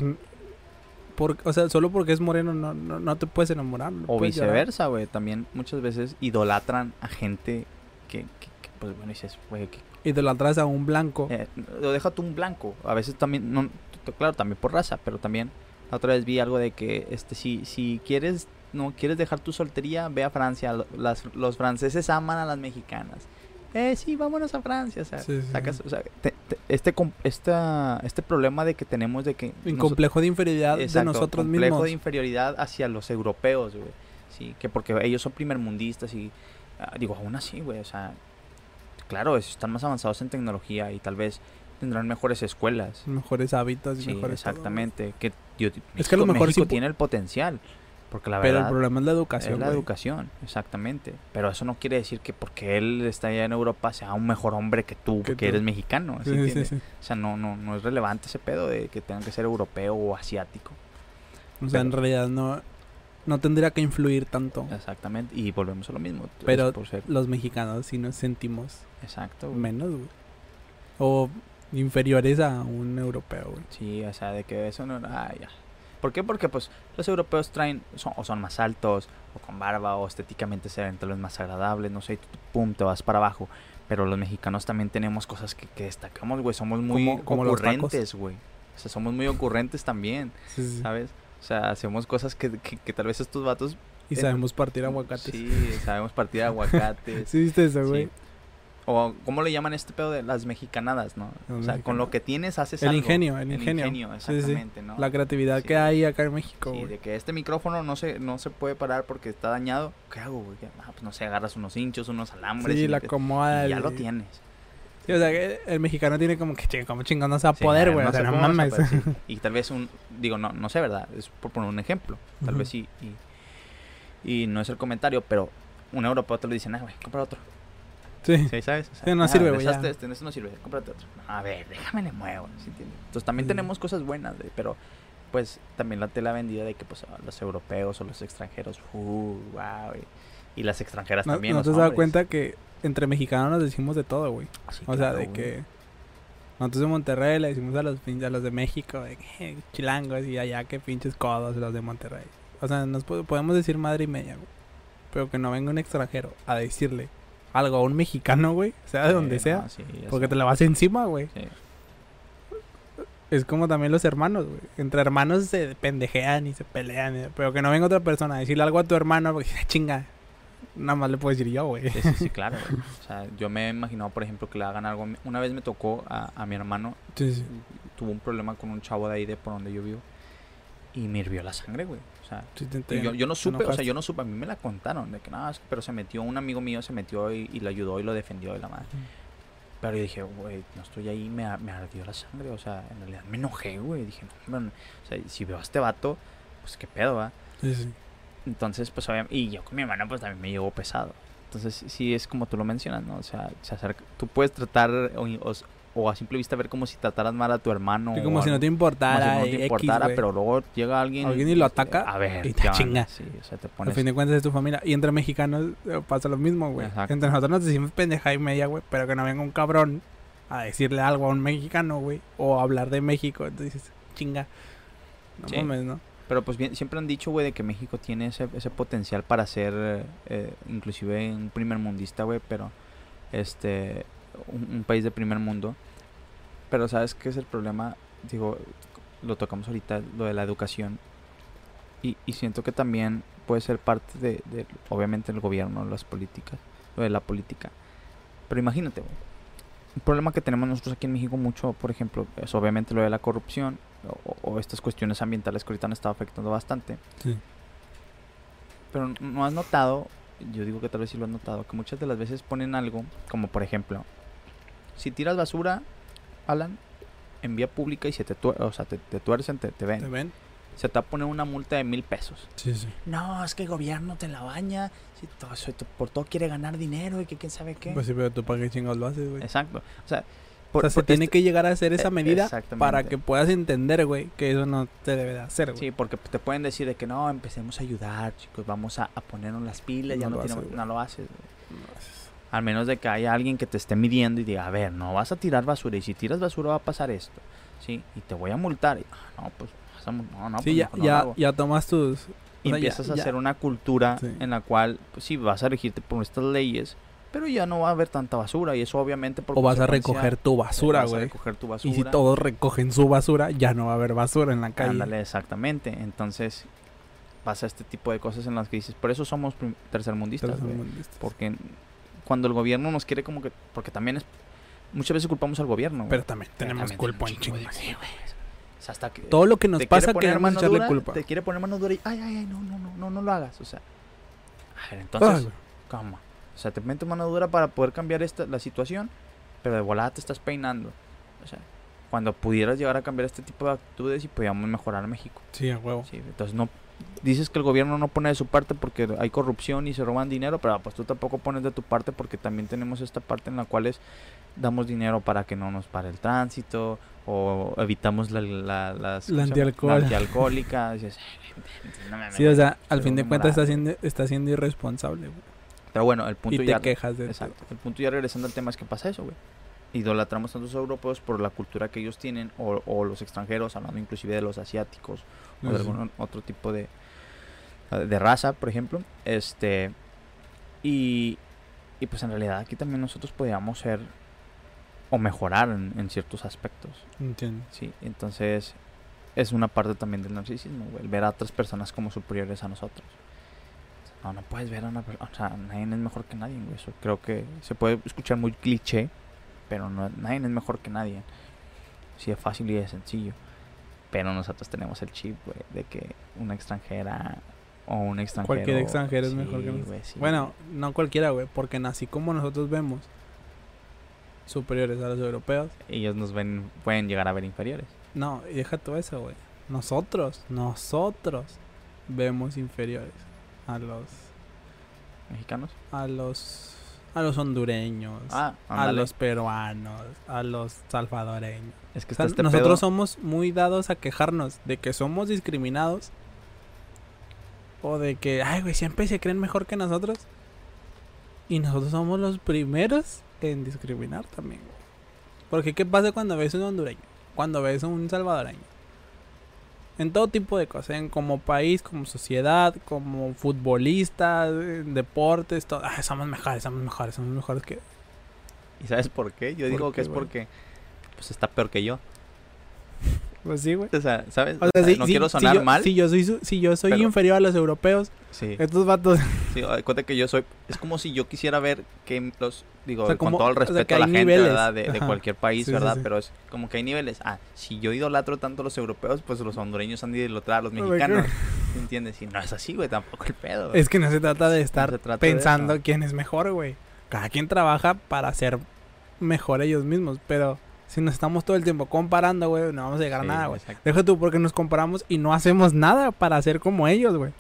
[1.17, 3.91] por, o sea, solo porque es moreno no, no, no te puedes enamorar.
[3.93, 5.07] no O puedes viceversa, güey.
[5.07, 7.67] También muchas veces idolatran a gente
[8.07, 11.27] que, que- que, pues bueno, dices, güey, que Idolatras a un blanco.
[11.31, 11.47] Eh,
[11.81, 12.75] lo deja tú un blanco.
[12.85, 13.69] A veces también, no,
[14.17, 15.51] claro, también por raza, pero también
[15.91, 20.09] otra vez vi algo de que este si, si quieres no quieres dejar tu soltería,
[20.09, 20.85] ve a Francia.
[20.97, 23.27] Las, los franceses aman a las mexicanas.
[23.75, 25.03] Eh, sí, vámonos a Francia.
[25.03, 28.85] O sea, Sí, sí, sacas- o sea, te- te- este, esta, este problema de que
[28.85, 29.53] tenemos de que...
[29.67, 31.85] Un complejo de inferioridad de Exacto, nosotros complejo mismos.
[31.85, 33.89] de inferioridad hacia los europeos, güey.
[34.37, 36.31] Sí, que porque ellos son primermundistas y
[36.81, 38.13] ah, digo, aún así, güey, o sea,
[39.09, 41.41] claro, es- están más avanzados en tecnología y tal vez
[41.81, 43.03] tendrán mejores escuelas.
[43.07, 45.15] Mejores hábitos y Sí, mejores todo, exactamente.
[45.19, 47.61] que yo- Es que a lo México- mejor sí México tiene el potencial,
[48.11, 49.61] porque la Pero el problema es la es educación.
[49.61, 49.77] la güey.
[49.79, 51.15] educación, exactamente.
[51.33, 54.55] Pero eso no quiere decir que porque él está allá en Europa sea un mejor
[54.55, 55.51] hombre que tú, Que porque tú.
[55.51, 56.19] eres mexicano.
[56.25, 56.77] ¿sí Sí.
[56.77, 59.95] O sea, no, no, no es relevante ese pedo de que tengan que ser europeo
[59.95, 60.73] o asiático.
[61.65, 62.61] O sea, en realidad no,
[63.29, 64.67] no tendría que influir tanto.
[64.73, 66.27] Exactamente, y volvemos a lo mismo.
[66.45, 69.49] Pero por ser- los mexicanos sí nos sentimos Exacto.
[69.49, 69.61] güey.
[69.61, 70.09] menos, güey.
[70.99, 71.29] O
[71.73, 73.63] inferiores a un europeo, güey.
[73.71, 75.01] Sí, o sea, de que eso no...
[75.05, 75.49] Ah, ya.
[76.01, 76.23] ¿Por qué?
[76.25, 80.69] Porque pues los europeos traen, son, o son más altos, o con barba, o estéticamente
[80.69, 83.49] se ven tal vez más agradables, no sé, y tú, pum, te vas para abajo.
[83.89, 88.37] Pero los mexicanos también tenemos cosas que, que destacamos, güey, somos muy Como- ocurrentes, güey.
[88.77, 90.81] O sea, somos muy ocurrentes también, sí.
[90.83, 91.11] ¿sabes?
[91.41, 93.77] O sea, hacemos cosas que, que, que tal vez estos vatos...
[94.11, 95.31] Y eh, sabemos partir aguacates.
[95.33, 95.51] Sí,
[95.85, 97.29] sabemos partir aguacates.
[97.31, 98.05] ¿Sí viste eso, güey?
[98.07, 98.11] Sí.
[98.91, 101.31] O, ¿cómo le llaman este pedo de las mexicanadas, no?
[101.47, 103.01] Las o sea, con lo que tienes haces El algo.
[103.01, 103.87] ingenio, el ingenio.
[104.19, 104.33] Sí, sí.
[104.33, 104.97] exactamente, ¿no?
[104.99, 105.69] La creatividad Sí.
[105.69, 106.89] que hay acá en México, Sí, güey.
[106.93, 109.93] de que este micrófono no se, no se puede parar porque está dañado.
[110.11, 110.57] ¿Qué hago, güey?
[110.81, 112.79] Ah, pues no sé, agarras unos hinchos, unos alambres.
[112.79, 113.67] Sí, y, la te- acomoda.
[113.67, 114.27] y ya el- lo tienes.
[115.09, 117.53] Sí, o sea, que el mexicano tiene como que, "Chinga, como chingón no se va
[117.53, 118.07] a Sí, poder, güey.
[118.07, 118.75] o sea, sé no mames.
[118.75, 119.01] poder, sí.
[119.29, 119.89] Y tal vez un,
[120.21, 121.09] digo, no, no sé, ¿verdad?
[121.17, 122.19] Es por poner un ejemplo.
[122.45, 122.87] Tal vez sí.
[124.25, 125.49] Y, y no es el comentario, pero
[125.93, 127.39] un europeo te lo dice, ah, güey, compra otro.
[128.23, 128.49] Sí.
[128.51, 128.91] Sí, ¿sabes?
[128.93, 129.91] O sea, Sí, no "Ah, sirve, güey, besaste ya".
[129.93, 131.07] Este, este no sirve, cómprate otro.
[131.27, 132.99] A ver, déjame le muevo, ¿sí entiendes?
[133.07, 134.77] Entonces también tenemos cosas buenas, güey, pero
[135.33, 138.99] pues también la tela vendida de que pues los europeos o los extranjeros, uh,
[139.53, 140.03] wow, güey.
[140.59, 141.55] Y las extranjeras No, también.
[141.55, 144.47] ¿no te has dado cuenta que entre mexicanos nos decimos de todo, güey?
[144.71, 145.33] Sí, O sea, de güey.
[145.33, 145.63] que
[146.59, 150.25] nosotros de Monterrey le decimos a los, a los de México, de que "Eh, chilangos
[150.25, 152.25] y allá que pinches codos los de Monterrey.
[152.61, 154.49] O sea, nos po- podemos decir madre y media, güey.
[155.13, 157.09] Pero que no venga un extranjero a decirle
[157.53, 160.31] algo a un mexicano, güey, sea de Sí, donde no, sea, sí, porque sé.
[160.31, 161.29] te la vas encima, güey.
[161.35, 161.49] Sí.
[163.31, 164.61] Es como también los hermanos, güey.
[164.79, 168.39] Entre hermanos se pendejean y se pelean, eh, pero que no venga otra persona a
[168.39, 170.07] decirle algo a tu hermano, porque chinga,
[170.79, 171.91] nada más le puedo decir yo, güey.
[171.91, 172.57] Sí, sí, sí, claro.
[172.71, 172.81] güey.
[172.81, 175.07] O sea, yo me he imaginado, por ejemplo, que le hagan algo.
[175.25, 177.45] Una vez me tocó a, a mi hermano, Sí, sí.
[177.97, 180.01] tuvo un problema con un chavo de ahí de por donde yo vivo.
[180.95, 182.01] Y me hirvió la sangre, güey.
[182.25, 184.37] O sea, Sí, te- yo, yo no supe, o sea, yo no supe, a mí
[184.37, 187.49] me la contaron, de que nada, pero se metió, un amigo mío se metió y,
[187.53, 188.87] y lo ayudó y lo defendió de la madre.
[189.81, 192.99] Pero yo dije, güey, no estoy ahí, me, me ardió la sangre, o sea, en
[192.99, 194.73] realidad me enojé, güey, dije, no, hombre,
[195.05, 196.19] o sea, si veo a este vato,
[196.63, 197.31] pues qué pedo, va.
[197.61, 197.89] Sí, sí.
[198.49, 201.13] Entonces, pues obviamente, y yo con mi hermano, pues también me llevo pesado.
[201.47, 203.17] Entonces, sí es como tú lo mencionas, ¿no?
[203.17, 205.53] O sea, se acerca, tú puedes tratar o, o-
[205.95, 208.15] o a simple vista ver como si trataras mal a tu hermano.
[208.15, 211.01] Sí, o como si no te como importara, si no te importara, pero luego llega
[211.01, 211.27] alguien.
[211.27, 213.07] Alguien y lo ataca A ver, y te chinga.
[213.09, 213.95] Sí, o sea, te pones.
[213.95, 214.81] fin de cuentas es tu familia.
[214.85, 216.87] Y entre mexicanos eh, pasa lo mismo, güey.
[217.09, 218.83] Entre nosotros nos decimos pendeja y media, güey.
[218.91, 220.03] Pero que no venga un cabrón
[220.51, 222.21] a decirle algo a un mexicano, güey.
[222.37, 223.47] O a hablar de México.
[223.47, 224.47] Entonces dices, chinga.
[225.43, 225.57] No Sí.
[225.57, 226.01] mames, ¿no?
[226.29, 229.47] Pero pues bien, siempre han dicho, güey, de que México tiene ese, ese potencial para
[229.47, 232.71] ser eh, inclusive un primer mundista, güey, pero
[233.33, 234.05] este,
[234.47, 235.75] un, un país de primer mundo.
[236.71, 237.97] Pero ¿sabes qué es el problema?
[238.31, 238.59] Digo,
[239.23, 240.99] lo tocamos ahorita, lo de la educación.
[242.03, 246.61] Y, y siento que también puede ser parte de, de, obviamente, el gobierno, las políticas,
[246.95, 247.71] lo de la política.
[248.49, 249.13] Pero imagínate, güey.
[249.97, 253.11] Un problema que tenemos nosotros aquí en México mucho, por ejemplo, es obviamente lo de
[253.11, 256.99] la corrupción o, o estas cuestiones ambientales que ahorita han estado afectando bastante.
[257.23, 257.37] Sí.
[258.93, 260.07] Pero no has notado,
[260.53, 262.75] yo digo que tal vez sí lo has notado, que muchas de las veces ponen
[262.75, 264.05] algo, como por ejemplo,
[264.97, 265.83] si tiras basura,
[266.47, 266.79] Alan,
[267.43, 270.01] en vía pública y se te, tuer- o sea, te, te tuercen, te, te ven,
[270.01, 270.33] ¿Te ven?
[270.77, 272.49] se te va a poner una multa de mil pesos.
[272.57, 272.89] Sí, sí.
[273.05, 274.91] No, es que el gobierno te la baña,
[275.21, 277.93] si todo, eso- por todo quiere ganar dinero y que quién sabe qué.
[277.93, 279.43] Pues sí, pero tú para qué chingados lo haces, güey.
[279.43, 279.79] Exacto.
[280.05, 280.25] O sea,
[280.73, 282.49] Por- o sea, se tiene este- que llegar a hacer esa eh, medida
[282.79, 285.79] para que puedas entender, güey, que eso no te debe de hacer, güey.
[285.81, 289.21] Sí, porque te pueden decir de que no, empecemos a ayudar, chicos, vamos a, a
[289.23, 290.77] ponernos las pilas, ya No no, lo tiene- haces, güey.
[290.77, 291.27] no lo haces.
[292.51, 295.13] Al menos de que haya alguien que te esté midiendo y diga, a ver, no
[295.15, 297.41] vas a tirar basura y si tiras basura va a pasar esto,
[297.85, 298.03] ¿sí?
[298.17, 298.99] Y te voy a multar.
[298.99, 301.35] Y, "Ah, no, pues, vas a mul- no, no, Sí, pues, ya, no ya, hago".
[301.37, 302.21] ya tomas tus...
[302.63, 304.35] Y o sea, ya- empiezas a ya- hacer una cultura Sí.
[304.41, 306.97] en la cual, pues sí, vas a regirte por estas leyes,
[307.33, 309.87] pero ya no va a haber tanta basura y eso obviamente por O vas a
[309.87, 311.31] recoger tu basura, güey.
[311.85, 314.91] Y si todos recogen su basura, ya no va a haber basura en la calle.
[314.91, 315.91] Ándale, exactamente.
[315.91, 316.65] Entonces
[317.45, 319.55] pasa este tipo de cosas en las que dices, por eso somos
[319.91, 320.59] tercermundistas.
[321.21, 321.55] Porque
[322.25, 324.25] cuando el gobierno nos quiere como que, porque también es,
[324.93, 326.05] muchas veces culpamos al gobierno.
[326.05, 326.11] güey.
[326.11, 327.99] Pero también Pero tenemos también culpa en chingo de chingo.
[327.99, 328.11] güey.
[328.79, 331.13] O sea, hasta que Todo lo que nos pasa queremos echarle dura, culpa.
[331.13, 333.33] Te quiere poner mano dura y, ay, ay, ay, no, no, no, no, no lo
[333.33, 333.61] hagas.
[333.61, 335.55] O sea, a ver, entonces, güey.
[335.91, 336.19] ¿cómo?
[336.59, 339.11] O sea, te meto mano dura para poder cambiar esta, la situación,
[339.63, 340.91] pero de volada te estás peinando.
[341.45, 341.61] O sea,
[342.11, 345.41] cuando pudieras llegar a cambiar este tipo de actitudes y podíamos mejorar México.
[345.53, 346.05] Sí, a huevo.
[346.11, 346.69] Sí, entonces no
[347.23, 350.29] dices que el gobierno no pone de su parte porque hay corrupción y se roban
[350.29, 353.57] dinero, pero pues tú tampoco pones de tu parte porque también tenemos esta parte en
[353.57, 354.01] la cual es,
[354.57, 359.45] damos dinero para que no nos pare el tránsito o evitamos la, la, las, La
[359.45, 359.91] antialcohol.
[359.91, 360.93] La antialcohólica.
[360.95, 363.67] Dices, "Ay, no mames, Sí, o sea, al fin de cuentas está morado".
[363.85, 365.48] siendo, está siendo irresponsable, güey.
[365.93, 367.65] Pero bueno, el punto Y te ya quejas de Exacto.
[367.71, 369.35] El punto ya regresando al tema es que pasa eso, güey.
[369.95, 373.99] Idolatramos a los europeos por la cultura que ellos tienen o, o los extranjeros, hablando
[373.99, 375.25] inclusive de los asiáticos
[375.63, 375.81] o de Sí.
[375.89, 376.89] algún otro tipo de,
[377.91, 379.01] de raza, por ejemplo.
[379.25, 379.93] Este
[380.83, 381.39] y,
[382.01, 384.01] y pues en realidad aquí también nosotros podríamos ser
[385.11, 387.65] o mejorar en, en ciertos aspectos, Entiendo.
[387.71, 387.93] ¿sí?
[388.03, 388.75] Entonces
[389.37, 392.69] es una parte también del narcisismo, güey, el ver a otras personas como superiores a
[392.69, 393.07] nosotros.
[394.25, 396.75] No, no puedes ver a una persona, o sea, nadie es mejor que nadie, güey.
[396.75, 399.09] Eso creo que se puede escuchar muy cliché,
[399.69, 401.23] pero no, nadie es mejor que nadie.
[402.17, 403.33] Sí, es fácil y es sencillo.
[404.11, 407.39] Pero nosotros tenemos el chip, güey, de que una extranjera
[407.87, 408.57] o un extranjero.
[408.57, 410.01] Cualquier extranjero es sí, mejor que nosotros.
[410.07, 410.19] sí.
[410.19, 413.01] Bueno, no cualquiera, güey, porque así como nosotros vemos
[414.47, 417.87] superiores a los europeos, Ellos nos ven, pueden llegar a ver inferiores.
[418.15, 419.35] no, y deja todo eso, güey.
[419.69, 421.45] Nosotros, nosotros
[422.09, 423.13] vemos inferiores
[423.69, 424.03] a los
[425.31, 425.71] ¿Mexicanos?
[425.93, 426.75] a los
[427.15, 431.73] a los hondureños, Ah, a los peruanos, a los salvadoreños.
[431.95, 435.29] Es que O sea, este nosotros pedo- somos muy dados a quejarnos de que somos
[435.29, 436.11] discriminados
[437.83, 440.19] o de que, ay, güey, siempre se creen mejor que nosotros.
[441.49, 444.75] Y nosotros somos los primeros en discriminar también, güey.
[445.51, 447.01] Porque, ¿qué pasa cuando ves un hondureño?
[447.35, 448.59] Cuando ves un salvadoreño.
[449.99, 455.83] En todo tipo de cosas, en como país, como sociedad, como futbolistas, en deportes, todo.
[455.85, 457.81] Ay, somos mejores, somos mejores, somos mejores que...
[458.83, 459.57] ¿Y sabes por qué?
[459.57, 460.47] Yo ¿Por digo qué, que es porque
[461.17, 461.99] pues está peor que yo.
[463.45, 463.89] Pues sí, güey.
[463.93, 464.57] O sea, ¿sabes?
[464.61, 465.83] O O sea, sea, si- no quiero si sonar yo- mal.
[465.83, 468.57] Si yo soy, su- si yo soy pero- inferior a los europeos, Sí.
[468.59, 469.19] estos vatos.
[469.55, 470.45] Sí, cuenta que yo soy.
[470.69, 472.65] Es como si yo quisiera ver que los.
[472.85, 474.45] Digo, O sea, con todo el respeto a la gente, niveles.
[474.47, 474.73] ¿verdad?
[474.73, 475.99] De, cualquier país, Sí, ¿verdad?
[476.03, 477.19] Pero es como que hay niveles.
[477.23, 480.63] Ah, si yo idolatro tanto a los europeos, pues los hondureños han de idolatrar a
[480.63, 481.25] los mexicanos.
[481.25, 481.81] God.
[481.81, 482.21] ¿Entiendes?
[482.23, 483.69] Y no es así, güey, tampoco el pedo.
[483.69, 483.81] güey.
[483.81, 486.77] Es que no se trata de estar trata pensando quién es mejor, güey.
[487.11, 488.59] Cada quien trabaja para ser
[489.21, 490.59] mejor ellos mismos, pero
[490.89, 493.47] si nos estamos todo el tiempo comparando, güey, no vamos a llegar Sí, a nada,
[493.47, 493.61] güey.
[493.85, 497.33] Deja tú porque nos comparamos y no hacemos nada para ser como ellos, güey.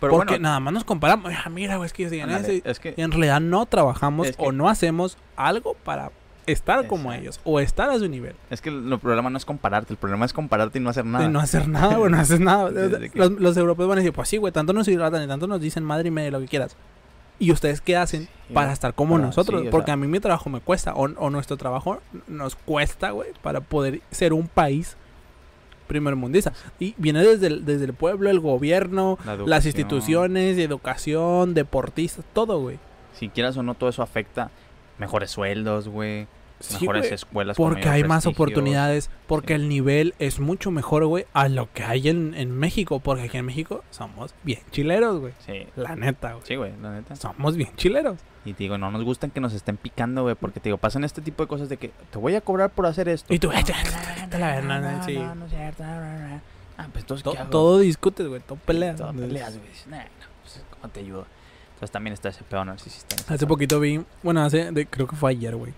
[0.00, 1.30] Pero Porque bueno, nada más nos comparamos.
[1.44, 2.66] Ah, mira, güey, es que ellos digan ándale, eso.
[2.66, 2.94] y- es que.
[2.96, 6.10] Y en realidad no trabajamos Es que- o no hacemos algo para
[6.46, 8.34] estar como ellos o estar a su nivel.
[8.50, 11.24] Es que el problema no es compararte, el problema es compararte y no hacer nada.
[11.24, 12.68] De no hacer nada, güey, no haces nada.
[13.14, 15.60] Los, los europeos van a decir, pues sí, güey, tanto nos hidratan y tanto nos
[15.60, 16.76] dicen madre y media lo que quieras.
[17.42, 19.62] ¿Y ustedes qué hacen para estar como para- nosotros?
[19.62, 23.10] sí, Porque sea- a mí mi trabajo me cuesta, o, o nuestro trabajo nos cuesta,
[23.10, 24.96] güey, para poder ser un país
[25.88, 26.52] primermundista.
[26.78, 32.60] Y viene desde el, desde el pueblo, el gobierno, La las instituciones, educación, deportistas, todo,
[32.60, 32.78] güey.
[33.18, 34.50] Si quieras o no, todo eso afecta
[34.98, 36.26] mejores sueldos, güey.
[36.66, 37.56] Sí, mejores escuelas.
[37.56, 39.60] Porque hay más oportunidades, porque Sí.
[39.62, 43.00] el nivel es mucho mejor, güey, a lo que hay en, en México.
[43.00, 45.32] Porque aquí en México somos bien chileros, güey.
[45.46, 46.44] Sí, La neta, güey.
[46.46, 47.16] sí, güey, la neta.
[47.16, 48.18] Somos bien chileros.
[48.44, 51.04] Y te digo, no nos gustan que nos estén picando, güey, porque te digo, pasan
[51.04, 53.32] este tipo de cosas de que te voy a cobrar por hacer esto.
[53.32, 53.74] Y tú, No, "Ay, no,
[54.22, 55.14] vete a la no, no, sí".
[55.16, 55.84] no, cierto.
[55.84, 57.50] Ah, pues entonces, To- ¿qué hago?
[57.50, 58.96] todo discutes, güey, todo peleas.
[58.96, 59.68] Todo peleas, güey.
[59.88, 61.26] "Nah, no, pues, ¿cómo te ayudo?
[61.74, 63.16] Entonces también está ese pedo narcisista.
[63.32, 65.72] Hace poquito vi, bueno, hace, de- creo que fue ayer, güey.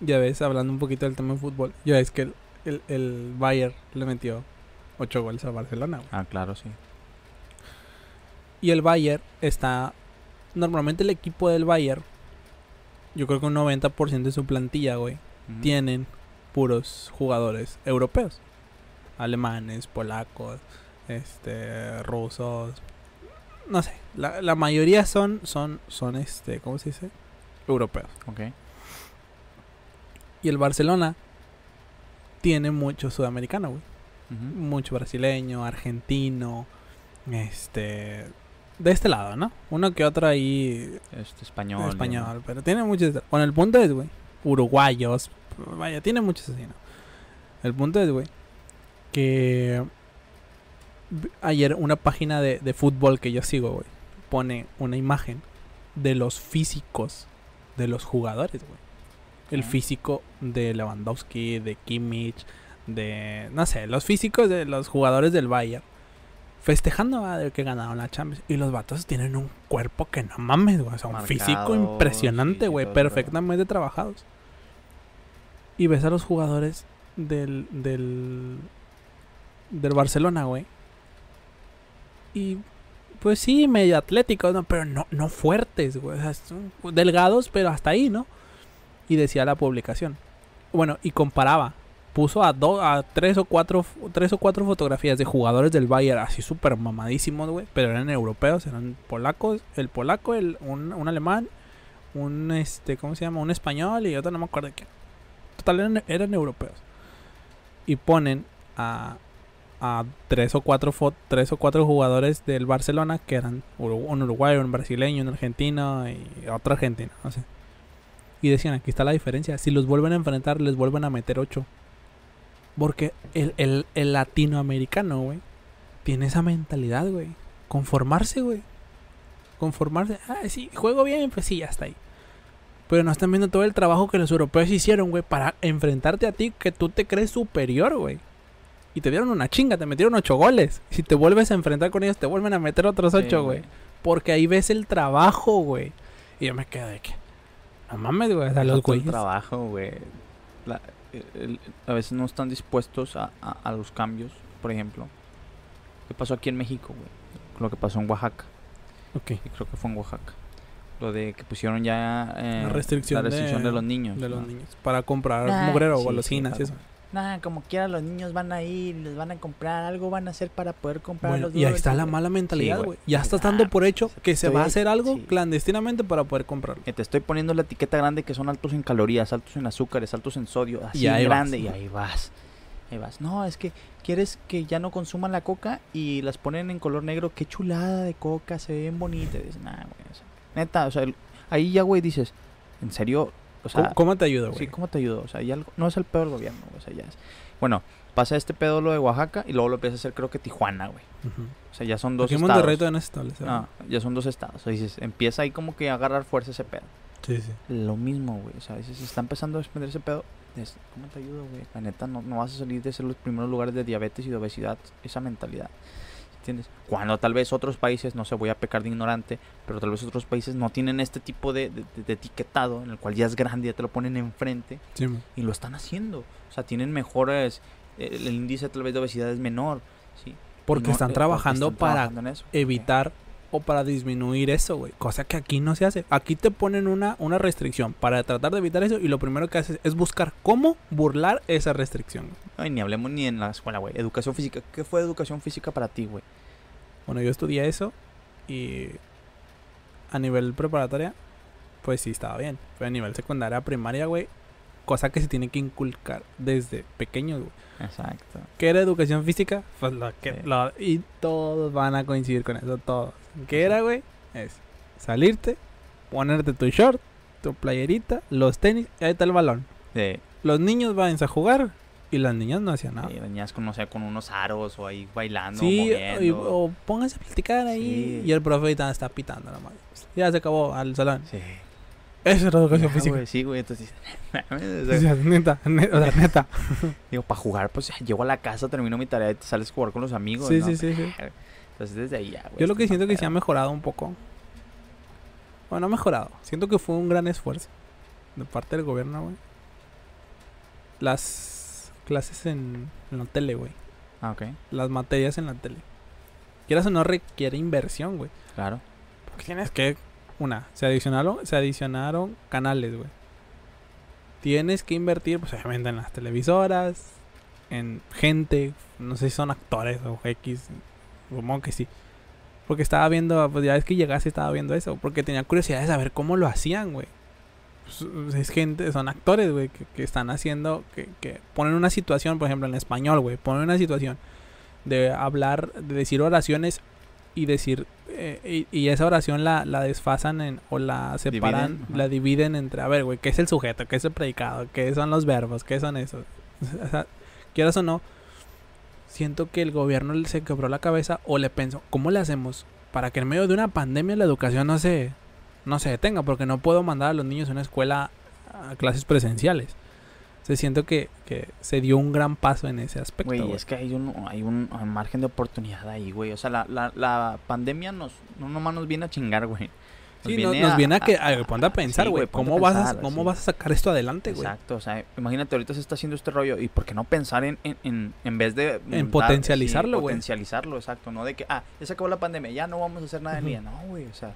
[0.00, 1.72] Ya ves, hablando un poquito del tema de fútbol.
[1.84, 2.34] Ya ves que el,
[2.64, 4.44] el, el Bayern le metió
[4.98, 6.08] 8 goles a Barcelona, güey.
[6.12, 6.70] Ah, claro, sí.
[8.60, 9.92] Y el Bayern está.
[10.54, 12.02] Normalmente el equipo del Bayern,
[13.14, 15.18] yo creo que un 90% de su plantilla, güey,
[15.62, 16.06] tienen
[16.52, 18.40] puros jugadores europeos.
[19.18, 20.60] Alemanes, polacos,
[21.08, 22.74] este, rusos.
[23.68, 27.10] No sé, la, la mayoría son, son, son, este, ¿cómo se dice?
[27.68, 28.08] Europeos.
[28.26, 28.40] Ok.
[30.42, 31.14] Y el Barcelona
[32.40, 33.82] tiene mucho sudamericano, güey.
[34.30, 36.66] Mucho brasileño, argentino,
[37.30, 38.26] este...
[38.78, 39.50] De este lado, ¿no?
[39.70, 41.88] Uno que otro ahí Este, español.
[41.88, 43.14] español, pero tiene muchos...
[43.30, 44.08] Bueno, el punto es, güey,
[44.44, 45.30] uruguayos,
[45.76, 46.74] vaya, tiene muchos así, ¿no?
[47.62, 48.26] El punto es, güey,
[49.10, 49.82] que
[51.42, 53.86] ayer una página de, de fútbol que yo sigo, güey,
[54.28, 55.42] pone una imagen
[55.96, 57.26] de los físicos
[57.76, 58.78] de los jugadores, güey.
[59.50, 62.44] El físico de Lewandowski, de Kimmich,
[62.86, 63.48] de...
[63.52, 65.84] No sé, los físicos de los jugadores del Bayern.
[66.62, 68.42] Festejando ah, de que ganaron la Champions.
[68.48, 70.94] Y los vatos tienen un cuerpo que no mames, güey.
[70.94, 72.84] O sea, un físico impresionante, sí, güey.
[72.84, 74.24] todo perfectamente trabajados.
[75.78, 76.84] Y ves a los jugadores
[77.16, 77.66] del...
[77.70, 78.58] del...
[79.70, 80.66] Del Barcelona, güey.
[82.34, 82.58] Y...
[83.20, 84.62] Pues sí, medio atléticos, ¿no?
[84.62, 86.18] Pero no, no fuertes, güey.
[86.18, 88.26] O sea, son delgados, pero hasta ahí, ¿no?
[89.08, 90.16] Y decía la publicación.
[90.72, 91.74] Bueno, y comparaba.
[92.12, 96.18] Puso a, dos a tres o cuatro tres o cuatro fotografías de jugadores del Bayern
[96.18, 97.66] así súper mamadísimos, güey.
[97.74, 99.60] Pero eran europeos, eran polacos.
[99.76, 101.48] El polaco, el, un, un alemán,
[102.14, 103.40] un este, ¿cómo se llama?
[103.40, 104.88] Un español y otro no me acuerdo quién.
[105.58, 106.74] Total, eran, eran europeos.
[107.86, 108.44] Y ponen
[108.76, 109.16] a,
[109.80, 110.92] a tres o cuatro
[111.28, 116.48] tres o cuatro jugadores del Barcelona que eran un uruguayo, un brasileño, un argentino y
[116.50, 117.42] otro argentino, no sé.
[118.40, 119.58] Y decían, aquí está la diferencia.
[119.58, 121.64] Si los vuelven a enfrentar, les vuelven a meter 8.
[122.78, 125.40] Porque el, el, el latinoamericano, güey,
[126.04, 127.28] tiene esa mentalidad, güey.
[127.66, 128.62] Conformarse, güey.
[129.58, 130.18] Conformarse.
[130.28, 131.96] Ah, sí, juego bien, pues sí, ya está ahí.
[132.88, 136.32] Pero no están viendo todo el trabajo que los europeos hicieron, güey, para enfrentarte a
[136.32, 138.18] ti que tú te crees superior, güey.
[138.94, 140.80] Y te dieron una chinga, te metieron 8 goles.
[140.90, 143.62] Si te vuelves a enfrentar con ellos, te vuelven a meter otros 8, Sí, güey.
[144.02, 145.92] Porque ahí ves el trabajo, güey.
[146.40, 147.12] Y yo me quedo de que.
[147.92, 148.48] No mames, güey.
[148.50, 149.06] O sea, los güeyes.
[149.06, 149.92] trabajo, güey.
[150.66, 150.80] La-
[151.12, 154.30] el- el- a veces no están dispuestos a, a- a los cambios.
[154.62, 155.06] Por ejemplo,
[156.08, 157.08] ¿qué pasó aquí en México, güey?
[157.60, 158.44] Lo que pasó en Oaxaca.
[159.14, 159.30] Ok.
[159.32, 160.32] Y creo que fue en Oaxaca.
[161.00, 164.20] Lo de que pusieron ya eh, La restricción la restricción de, de- los niños.
[164.20, 164.46] De los ¿no?
[164.48, 164.76] niños.
[164.82, 166.74] Para comprar Ah, mugrero o sí, golosinas sí, y eso.
[167.10, 170.32] Nah, como quiera los niños van a ir, les van a comprar, algo van a
[170.32, 172.98] hacer para poder comprar Bueno, los y ahí está la mala mentalidad, güey.
[173.06, 175.24] ya estás Ah, dando por hecho que se estoy va a hacer algo sí.
[175.26, 176.82] clandestinamente para poder comprarlo.
[176.84, 180.12] Que te estoy poniendo la etiqueta grande que son altos en calorías, altos en azúcares,
[180.12, 181.64] altos en sodio, así Y ahí grande, vas.
[181.64, 182.30] y ahí vas.
[182.90, 183.20] Ahí vas.
[183.22, 183.72] No, es que
[184.04, 187.32] quieres que ya no consuman la coca y las ponen en color negro.
[187.34, 189.36] Qué chulada de coca, se ven bonitas.
[189.36, 190.10] Y dices, nah, güey.
[190.10, 190.24] o sea,
[190.56, 191.14] neta, o sea, el-
[191.48, 192.34] ahí ya, güey, dices,
[192.82, 193.32] ¿en serio?
[193.68, 194.58] O sea, ¿Cómo, cómo te ayuda, güey?
[194.58, 195.22] Sí, ¿cómo te ayudo?
[195.24, 197.16] O sea, ya algo- no es el peor gobierno, güey, o sea, ya es.
[197.60, 197.82] Bueno,
[198.14, 200.86] pasa este pedo lo de Oaxaca y luego lo empieza a hacer creo que Tijuana,
[200.88, 201.02] güey.
[201.24, 201.42] Ujú.
[201.70, 202.50] O sea, ya son dos Aquí estados.
[202.56, 203.44] Monterrey todavía no se establece.
[203.44, 204.56] No, ya son dos estados.
[204.56, 206.82] O sea, dices, empieza ahí como que a agarrar fuerza ese pedo.
[207.26, 207.52] Sí, sí.
[207.68, 208.54] Lo mismo, güey.
[208.56, 210.24] O sea, dices, está empezando a desprender ese pedo.
[210.56, 211.62] es, ¿Cómo te ayudo, güey?
[211.74, 214.30] La neta, no, no vas a salir de ser los primeros lugares de diabetes y
[214.30, 214.78] de obesidad.
[215.04, 215.68] Esa mentalidad.
[216.48, 216.70] ¿Entiendes?
[216.88, 220.02] Cuando tal vez otros países, no sé, voy a pecar de ignorante, pero tal vez
[220.02, 223.26] otros países no tienen este tipo de, de- de- de etiquetado en el cual ya
[223.26, 226.20] es grande, ya te lo ponen enfrente Sí, y lo están haciendo.
[226.20, 227.60] O sea, tienen mejores,
[227.98, 229.82] el, el índice tal vez de obesidad es menor,
[230.24, 230.34] ¿sí?
[230.64, 233.12] Porque No, están eh, trabajando están para trabajando evitar
[233.50, 234.92] o para disminuir eso, güey.
[234.98, 236.04] Cosa que aquí no se hace.
[236.10, 239.58] Aquí te ponen una, una restricción para tratar de evitar eso y lo primero que
[239.58, 242.26] haces es buscar cómo burlar esa restricción.
[242.56, 243.94] Ay, ni hablemos ni en la escuela, güey.
[243.96, 244.60] Educación física.
[244.72, 246.22] ¿Qué fue educación física para ti, güey?
[247.06, 247.92] Bueno, yo estudié eso
[248.46, 248.88] y
[250.10, 251.14] a nivel preparatoria,
[251.82, 252.58] pues sí estaba bien.
[252.78, 254.28] Pero a nivel secundaria, primaria, güey,
[254.88, 257.50] cosa que se tiene que inculcar desde pequeños, güey.
[257.80, 258.40] Exacto.
[258.56, 259.62] ¿Qué era educación física?
[259.78, 260.32] Pues lo que...
[260.32, 260.38] Sí.
[260.44, 263.12] lo- y todos van a coincidir con eso, todos.
[263.46, 264.02] ¿Qué era, güey?
[264.32, 264.56] Es
[264.98, 265.56] salirte,
[266.10, 267.00] ponerte tu short,
[267.42, 269.66] tu playerita, los tenis, y ahí está el balón.
[269.94, 271.70] De, Los niños van a jugar
[272.10, 273.08] y las niñas no hacían nada.
[273.08, 276.22] de venías con, no sé, con unos aros o ahí bailando, Sí, moviendo.
[276.24, 278.20] y- o pónganse a platicar ahí.
[278.22, 278.28] Sí.
[278.28, 279.76] Y el profe está pitando la madre.
[280.16, 281.22] Ya se acabó al salón.
[281.30, 281.38] Sí.
[282.30, 283.14] Eso era educación física.
[283.14, 283.60] güey, sí, güey.
[283.60, 283.92] Entonces,
[284.50, 286.46] o sea, neta, neta, o sea, neta.
[287.10, 289.74] digo, para jugar, pues llego a la casa, termino mi tarea y te sales a
[289.74, 290.48] jugar con los amigos.
[290.48, 290.66] Sí, ¿no?
[290.66, 291.12] sí, sí, sí.
[291.72, 292.56] Entonces, desde ahí ya, güey.
[292.58, 294.12] Yo lo que siento que se ha mejorado un poco.
[295.70, 296.30] Bueno, no mejorado.
[296.42, 297.68] Siento que fue un gran esfuerzo
[298.36, 299.36] de parte del gobierno, güey.
[301.00, 303.70] Las clases en, en la tele, güey.
[304.20, 304.42] Ah, ok.
[304.70, 305.76] Las materias en la tele.
[306.66, 308.30] Quieras o no requiere inversión, güey.
[308.54, 308.80] Claro.
[309.26, 309.96] Porque tienes que.
[310.38, 313.08] Una, se adicionaron, se adicionaron canales, güey.
[314.40, 317.02] tienes que invertir, pues obviamente en las televisoras,
[317.70, 320.68] en gente, no sé si son actores o X,
[321.28, 321.88] supongo que sí.
[322.66, 325.86] Porque estaba viendo, pues ya es que llegaste estaba viendo eso, porque tenía curiosidad de
[325.86, 327.06] saber cómo lo hacían, güey.
[327.84, 332.38] Pues, es gente, son actores, güey, que, que están haciendo, que, que ponen una situación,
[332.38, 334.18] por ejemplo, en español, güey, ponen una situación
[334.84, 336.80] de hablar, de decir oraciones
[337.38, 341.96] y decir eh, y, y esa oración la, la desfasan en, o la separan, Dividen,
[341.96, 343.86] la dividen entre, a ver, güey, ¿qué es el sujeto?
[343.86, 344.66] ¿Qué es el predicado?
[344.72, 345.62] ¿Qué son los verbos?
[345.62, 346.24] ¿Qué son esos?
[346.84, 347.06] O sea,
[347.54, 348.00] quieras o no,
[349.06, 353.12] siento que el gobierno se quebró la cabeza o le pensó, ¿cómo le hacemos para
[353.12, 355.12] que en medio de una pandemia la educación no se,
[355.64, 356.22] no se detenga?
[356.22, 358.10] Porque no puedo mandar a los niños a una escuela
[358.52, 359.76] a clases presenciales.
[360.48, 363.32] Se siento que, que se dio un gran paso en ese aspecto.
[363.32, 366.32] Güey, es que hay un, hay un margen de oportunidad ahí, güey.
[366.32, 369.68] O sea, la, la, la pandemia nos, no nomás nos viene a chingar, güey.
[370.24, 372.98] Sí, no- nos viene a que a, ponte a pensar, sí, güey, ¿cómo, vas a,
[373.00, 373.26] ¿cómo sí.
[373.26, 374.42] vas a sacar esto adelante, güey?
[374.46, 376.58] Exacto, o sea, imagínate, ahorita se está haciendo este rollo.
[376.58, 378.80] ¿Y por qué no pensar en, en, en, en vez de.
[378.90, 380.14] En dar- potencializarlo, sí, güey.
[380.14, 381.12] Potencializarlo, exacto.
[381.12, 383.36] No de que, ah, ya se acabó la pandemia, ya no vamos a hacer nada
[383.38, 383.50] en Ujú.
[383.50, 383.60] ella.
[383.60, 384.32] No, güey, o sea,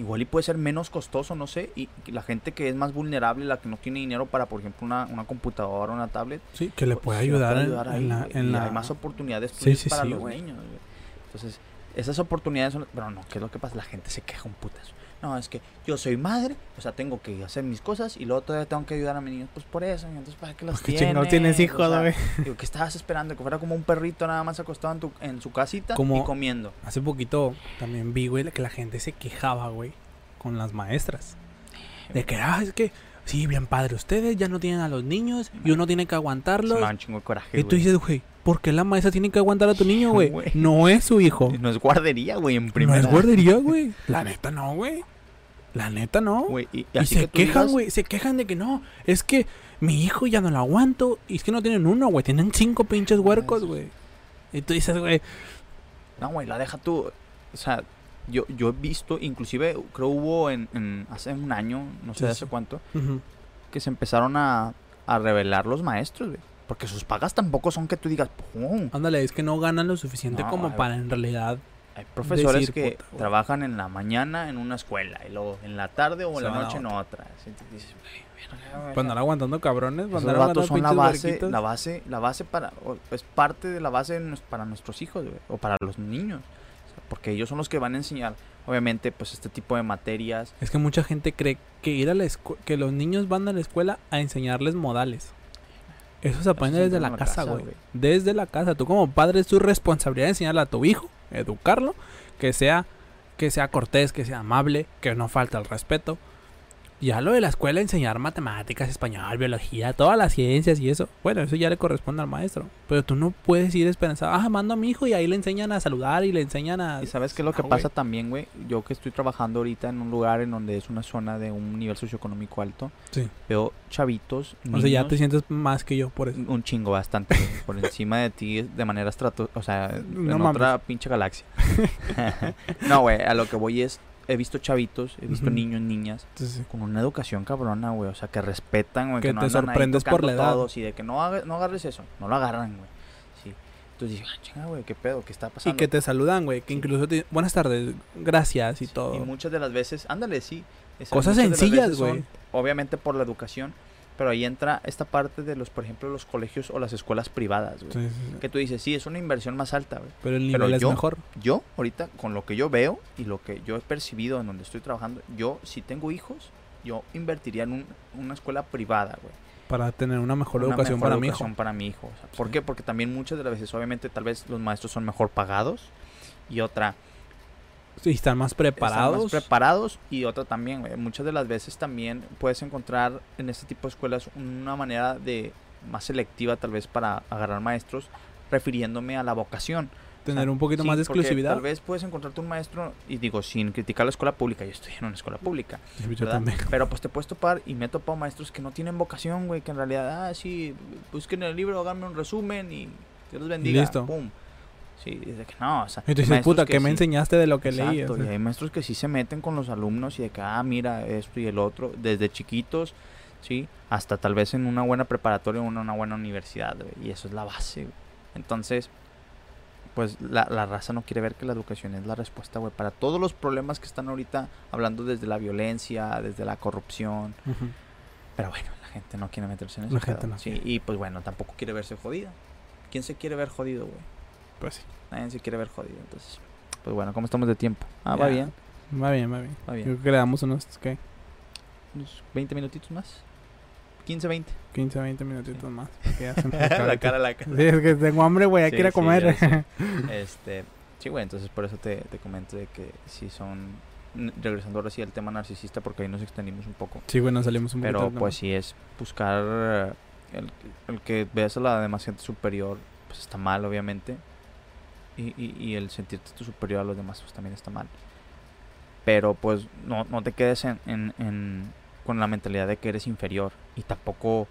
[0.00, 1.70] igual y puede ser menos costoso, no sé.
[1.76, 4.84] Y la gente que es más vulnerable, la que no tiene dinero para, por ejemplo,
[4.86, 7.86] una, una computadora o una tablet, Sí, que le pues, puede ayudar, puede en- ayudar
[7.88, 8.28] en, ahí, la...
[8.40, 10.40] en y la- hay más oportunidades Sí, sí, para sí, los güey.
[10.40, 10.78] niños, güey.
[11.26, 11.60] Entonces,
[11.94, 12.86] esas oportunidades son...
[12.94, 13.76] Pero no, ¿qué es lo que pasa?
[13.76, 14.92] La gente se queja un putas.
[15.22, 18.40] No, es que yo soy madre, o sea, tengo que hacer mis cosas y luego
[18.40, 19.50] todavía tengo que ayudar a mis niños.
[19.52, 21.02] Pues por eso, entonces ¿para qué los tienes?
[21.02, 22.14] chingado tienes O hijos, sea, güey.
[22.38, 23.36] Digo, ¿qué estabas esperando?
[23.36, 26.24] Que fuera como un perrito nada más acostado en, tu, en su casita Como- y
[26.24, 26.72] comiendo.
[26.86, 29.92] Hace poquito también vi, güey, que la gente se quejaba, güey,
[30.38, 31.36] con las maestras.
[32.14, 32.90] De que, ah, es que,
[33.26, 36.14] sí, bien padre, ustedes ya no tienen a los niños y uno tiene que Se
[36.16, 36.76] aguantarlos.
[36.76, 39.30] me da un chingo de coraje, Y tú dices, güey, ¿por qué la maestra tiene
[39.30, 40.32] que aguantar a tu niño, güey?
[40.54, 41.52] No es su hijo.
[41.60, 43.00] No es guardería, güey, en No primera.
[43.00, 43.92] es guardería, güey.
[44.08, 45.02] La neta no, güey.
[45.74, 46.42] La neta no.
[46.44, 49.46] Güey, y, y se que quejan, digas- güey, se quejan de que no, es que
[49.78, 51.18] mi hijo ya no lo aguanto.
[51.28, 53.88] Y es que no tienen uno, güey, tienen cinco pinches huercos, güey.
[54.52, 55.22] Y tú dices, güey,
[56.20, 57.10] No, güey, la deja tú.
[57.52, 57.82] O sea,
[58.26, 62.24] yo, yo he visto, inclusive creo hubo en, en hace un año, no sé Sí,
[62.26, 62.46] hace sí.
[62.50, 62.80] cuánto,
[63.70, 64.74] que se empezaron a,
[65.06, 66.40] a revelar los maestros, güey.
[66.70, 68.90] Porque sus pagas tampoco son que tú digas, ¡pum!
[68.92, 71.58] ándale, es que no ganan lo suficiente No, como para en realidad.
[71.96, 75.76] Hay profesores Decir, que puta, trabajan en la mañana en una escuela y luego en
[75.76, 77.26] la tarde o en la noche en otra.
[77.40, 77.92] Así te dices,
[78.94, 82.44] Para andar aguantando cabrones, para Esos andar aguantando son la base, la base, la base
[82.44, 86.40] para, o- es parte de la base para nuestros hijos, güey, o para los niños.
[86.40, 88.34] O sea, porque ellos son los que van a enseñar,
[88.68, 90.54] obviamente, pues este tipo de materias.
[90.60, 93.52] Es que mucha gente cree que ir a la escu- que los niños van a
[93.52, 95.32] la escuela a enseñarles modales.
[96.22, 97.62] Eso se aprende desde la casa, güey.
[97.64, 97.74] güey.
[97.92, 98.74] Desde la casa.
[98.74, 101.94] Tú como padre es tu responsabilidad enseñarle a tu hijo, educarlo,
[102.38, 102.86] que sea
[103.36, 106.18] que sea cortés, que sea amable, que no falte el respeto.
[107.00, 111.08] Ya lo de la escuela, enseñar matemáticas, español, biología, todas las ciencias y eso.
[111.22, 112.66] Bueno, eso ya le corresponde al maestro.
[112.88, 114.32] Pero tú no puedes ir esperanzado.
[114.34, 117.02] Ah, mando a mi hijo y ahí le enseñan a saludar y le enseñan a...
[117.02, 118.48] Y sabes qué es lo que Ah, pasa también, güey.
[118.68, 121.78] Yo que estoy trabajando ahorita en un lugar en donde es una zona de un
[121.78, 123.28] nivel socioeconómico alto, Sí.
[123.48, 126.38] veo chavitos, O sea, ya niños, te sientes más que yo por eso.
[126.48, 127.34] un chingo bastante
[127.66, 130.56] por encima de ti de manera estrato, o sea, No en mames.
[130.56, 131.46] otra pinche galaxia.
[132.88, 134.00] no, güey, a lo que voy es
[134.32, 136.26] he visto chavitos, he visto niños, niñas
[136.70, 139.50] con una educación cabrona, güey, o sea, que respetan, güey, Que que, no te ahí
[139.50, 140.52] sorprendes por la edad.
[140.52, 142.88] todos y de que no haga- no agarres eso, no lo agarran, güey.
[143.42, 143.52] Sí.
[143.94, 145.76] Entonces dices, ah, chinga, güey, qué pedo, qué está y pasando.
[145.76, 146.60] que te saludan, güey.
[146.62, 146.74] Que Sí.
[146.74, 147.26] incluso te...
[147.30, 149.14] Buenas tardes, gracias y todo.
[149.14, 150.64] Y muchas de las veces, ándale, sí.
[150.98, 152.22] sea, Cosas sencillas, güey.
[152.52, 153.72] Obviamente por la educación,
[154.20, 157.82] pero ahí entra esta parte de los, por ejemplo, los colegios o las escuelas privadas,
[157.82, 157.90] güey.
[157.90, 158.36] Sí, sí, sí.
[158.38, 160.10] Que tú dices, sí, es una inversión más alta, güey.
[160.22, 161.16] Pero el Pero nivel es yo- mejor.
[161.40, 164.62] Yo, ahorita, con lo que yo veo y lo que yo he percibido en donde
[164.64, 166.50] estoy trabajando, yo, si tengo hijos,
[166.84, 167.86] yo invertiría en un-
[168.18, 169.32] una escuela privada, güey.
[169.68, 171.50] Para tener una mejor Una educación mejor para mi hijo.
[171.56, 172.06] para mi hijo.
[172.08, 172.60] O sea, ¿Por qué?
[172.60, 175.88] Porque también muchas de las veces, obviamente, tal vez los maestros son mejor pagados.
[176.50, 176.94] Y otra,
[178.02, 179.24] Sí, están más están preparados.
[179.24, 179.98] más preparados.
[180.10, 183.90] Y otra también, güey, muchas de las veces también puedes encontrar en este tipo de
[183.90, 185.52] escuelas una manera de
[185.90, 188.08] más selectiva, tal vez, para agarrar maestros,
[188.50, 189.90] refiriéndome a la vocación.
[190.24, 191.52] tener O sea, un poquito sí, más de exclusividad.
[191.52, 194.92] Tal vez puedes encontrarte un maestro, y digo, sin criticar la escuela pública, yo estoy
[194.98, 195.80] en una escuela pública,
[196.18, 196.26] yo.
[196.68, 199.62] Pero pues te puedes topar, y me he topado maestros que no tienen vocación, güey,
[199.62, 200.74] que en realidad, ah, sí,
[201.12, 202.88] busquen el libro, háganme un resumen y
[203.30, 203.80] Dios los bendiga.
[203.80, 204.06] listo.
[204.06, 204.30] Pum.
[205.02, 206.02] Sí, dice que no, o sea.
[206.06, 208.00] Y tú dices, puta, que ¿qué me sí- enseñaste de lo que leí?
[208.00, 210.30] Exacto, O sea, y hay maestros que sí se meten con los alumnos y de
[210.30, 212.92] que, ah, mira, esto y el otro, desde chiquitos,
[213.40, 213.66] ¿sí?
[213.88, 217.34] Hasta tal vez en una buena preparatoria o en una buena universidad, y eso es
[217.34, 217.86] la base.
[218.34, 218.90] Entonces,
[219.94, 222.90] pues la, la raza no quiere ver que la educación es la respuesta, güey, para
[222.90, 227.34] todos los problemas que están ahorita hablando desde la violencia, desde la corrupción.
[228.36, 229.94] Pero bueno, la gente no quiere meterse en eso.
[229.94, 232.30] La gente no Sí, y pues bueno, tampoco quiere verse jodida.
[232.92, 233.98] ¿Quién se quiere ver jodido, güey?
[234.60, 234.82] Pues sí.
[235.10, 235.96] Nadie se quiere ver jodido.
[235.98, 236.38] Entonces,
[236.84, 237.86] pues bueno, ¿cómo estamos de tiempo?
[238.04, 238.52] Ah, va bien,
[238.92, 239.56] Va bien, va bien.
[239.68, 239.84] va bien.
[239.86, 240.98] Creo que le damos unos, ¿qué?
[241.94, 243.22] Unos 20 minutitos más.
[244.06, 244.52] 15, 20.
[244.74, 245.88] 15, 20 minutitos más.
[246.18, 247.56] que ya se me la cara, la cara.
[247.56, 249.64] Sí, es que tengo hambre, güey, hay Sí, que ir a sí, comer.
[250.10, 250.64] Este,
[250.98, 253.68] sí, güey, entonces por eso te, te comento de que si son,
[254.42, 257.44] regresando ahora sí al tema narcisista, porque ahí nos extendimos un poco, sí, güey, nos
[257.44, 257.98] salimos un poquito.
[258.08, 259.92] pero pues sí es buscar eh,
[260.32, 260.50] el,
[260.88, 264.16] el que veas a la demás gente superior, pues está mal, obviamente,
[265.20, 267.86] y, y, y el sentirte tú superior a los demás, pues también está mal.
[269.04, 271.72] Pero pues no, no te quedes en, en, en-
[272.04, 274.46] con la mentalidad de que eres inferior y tampoco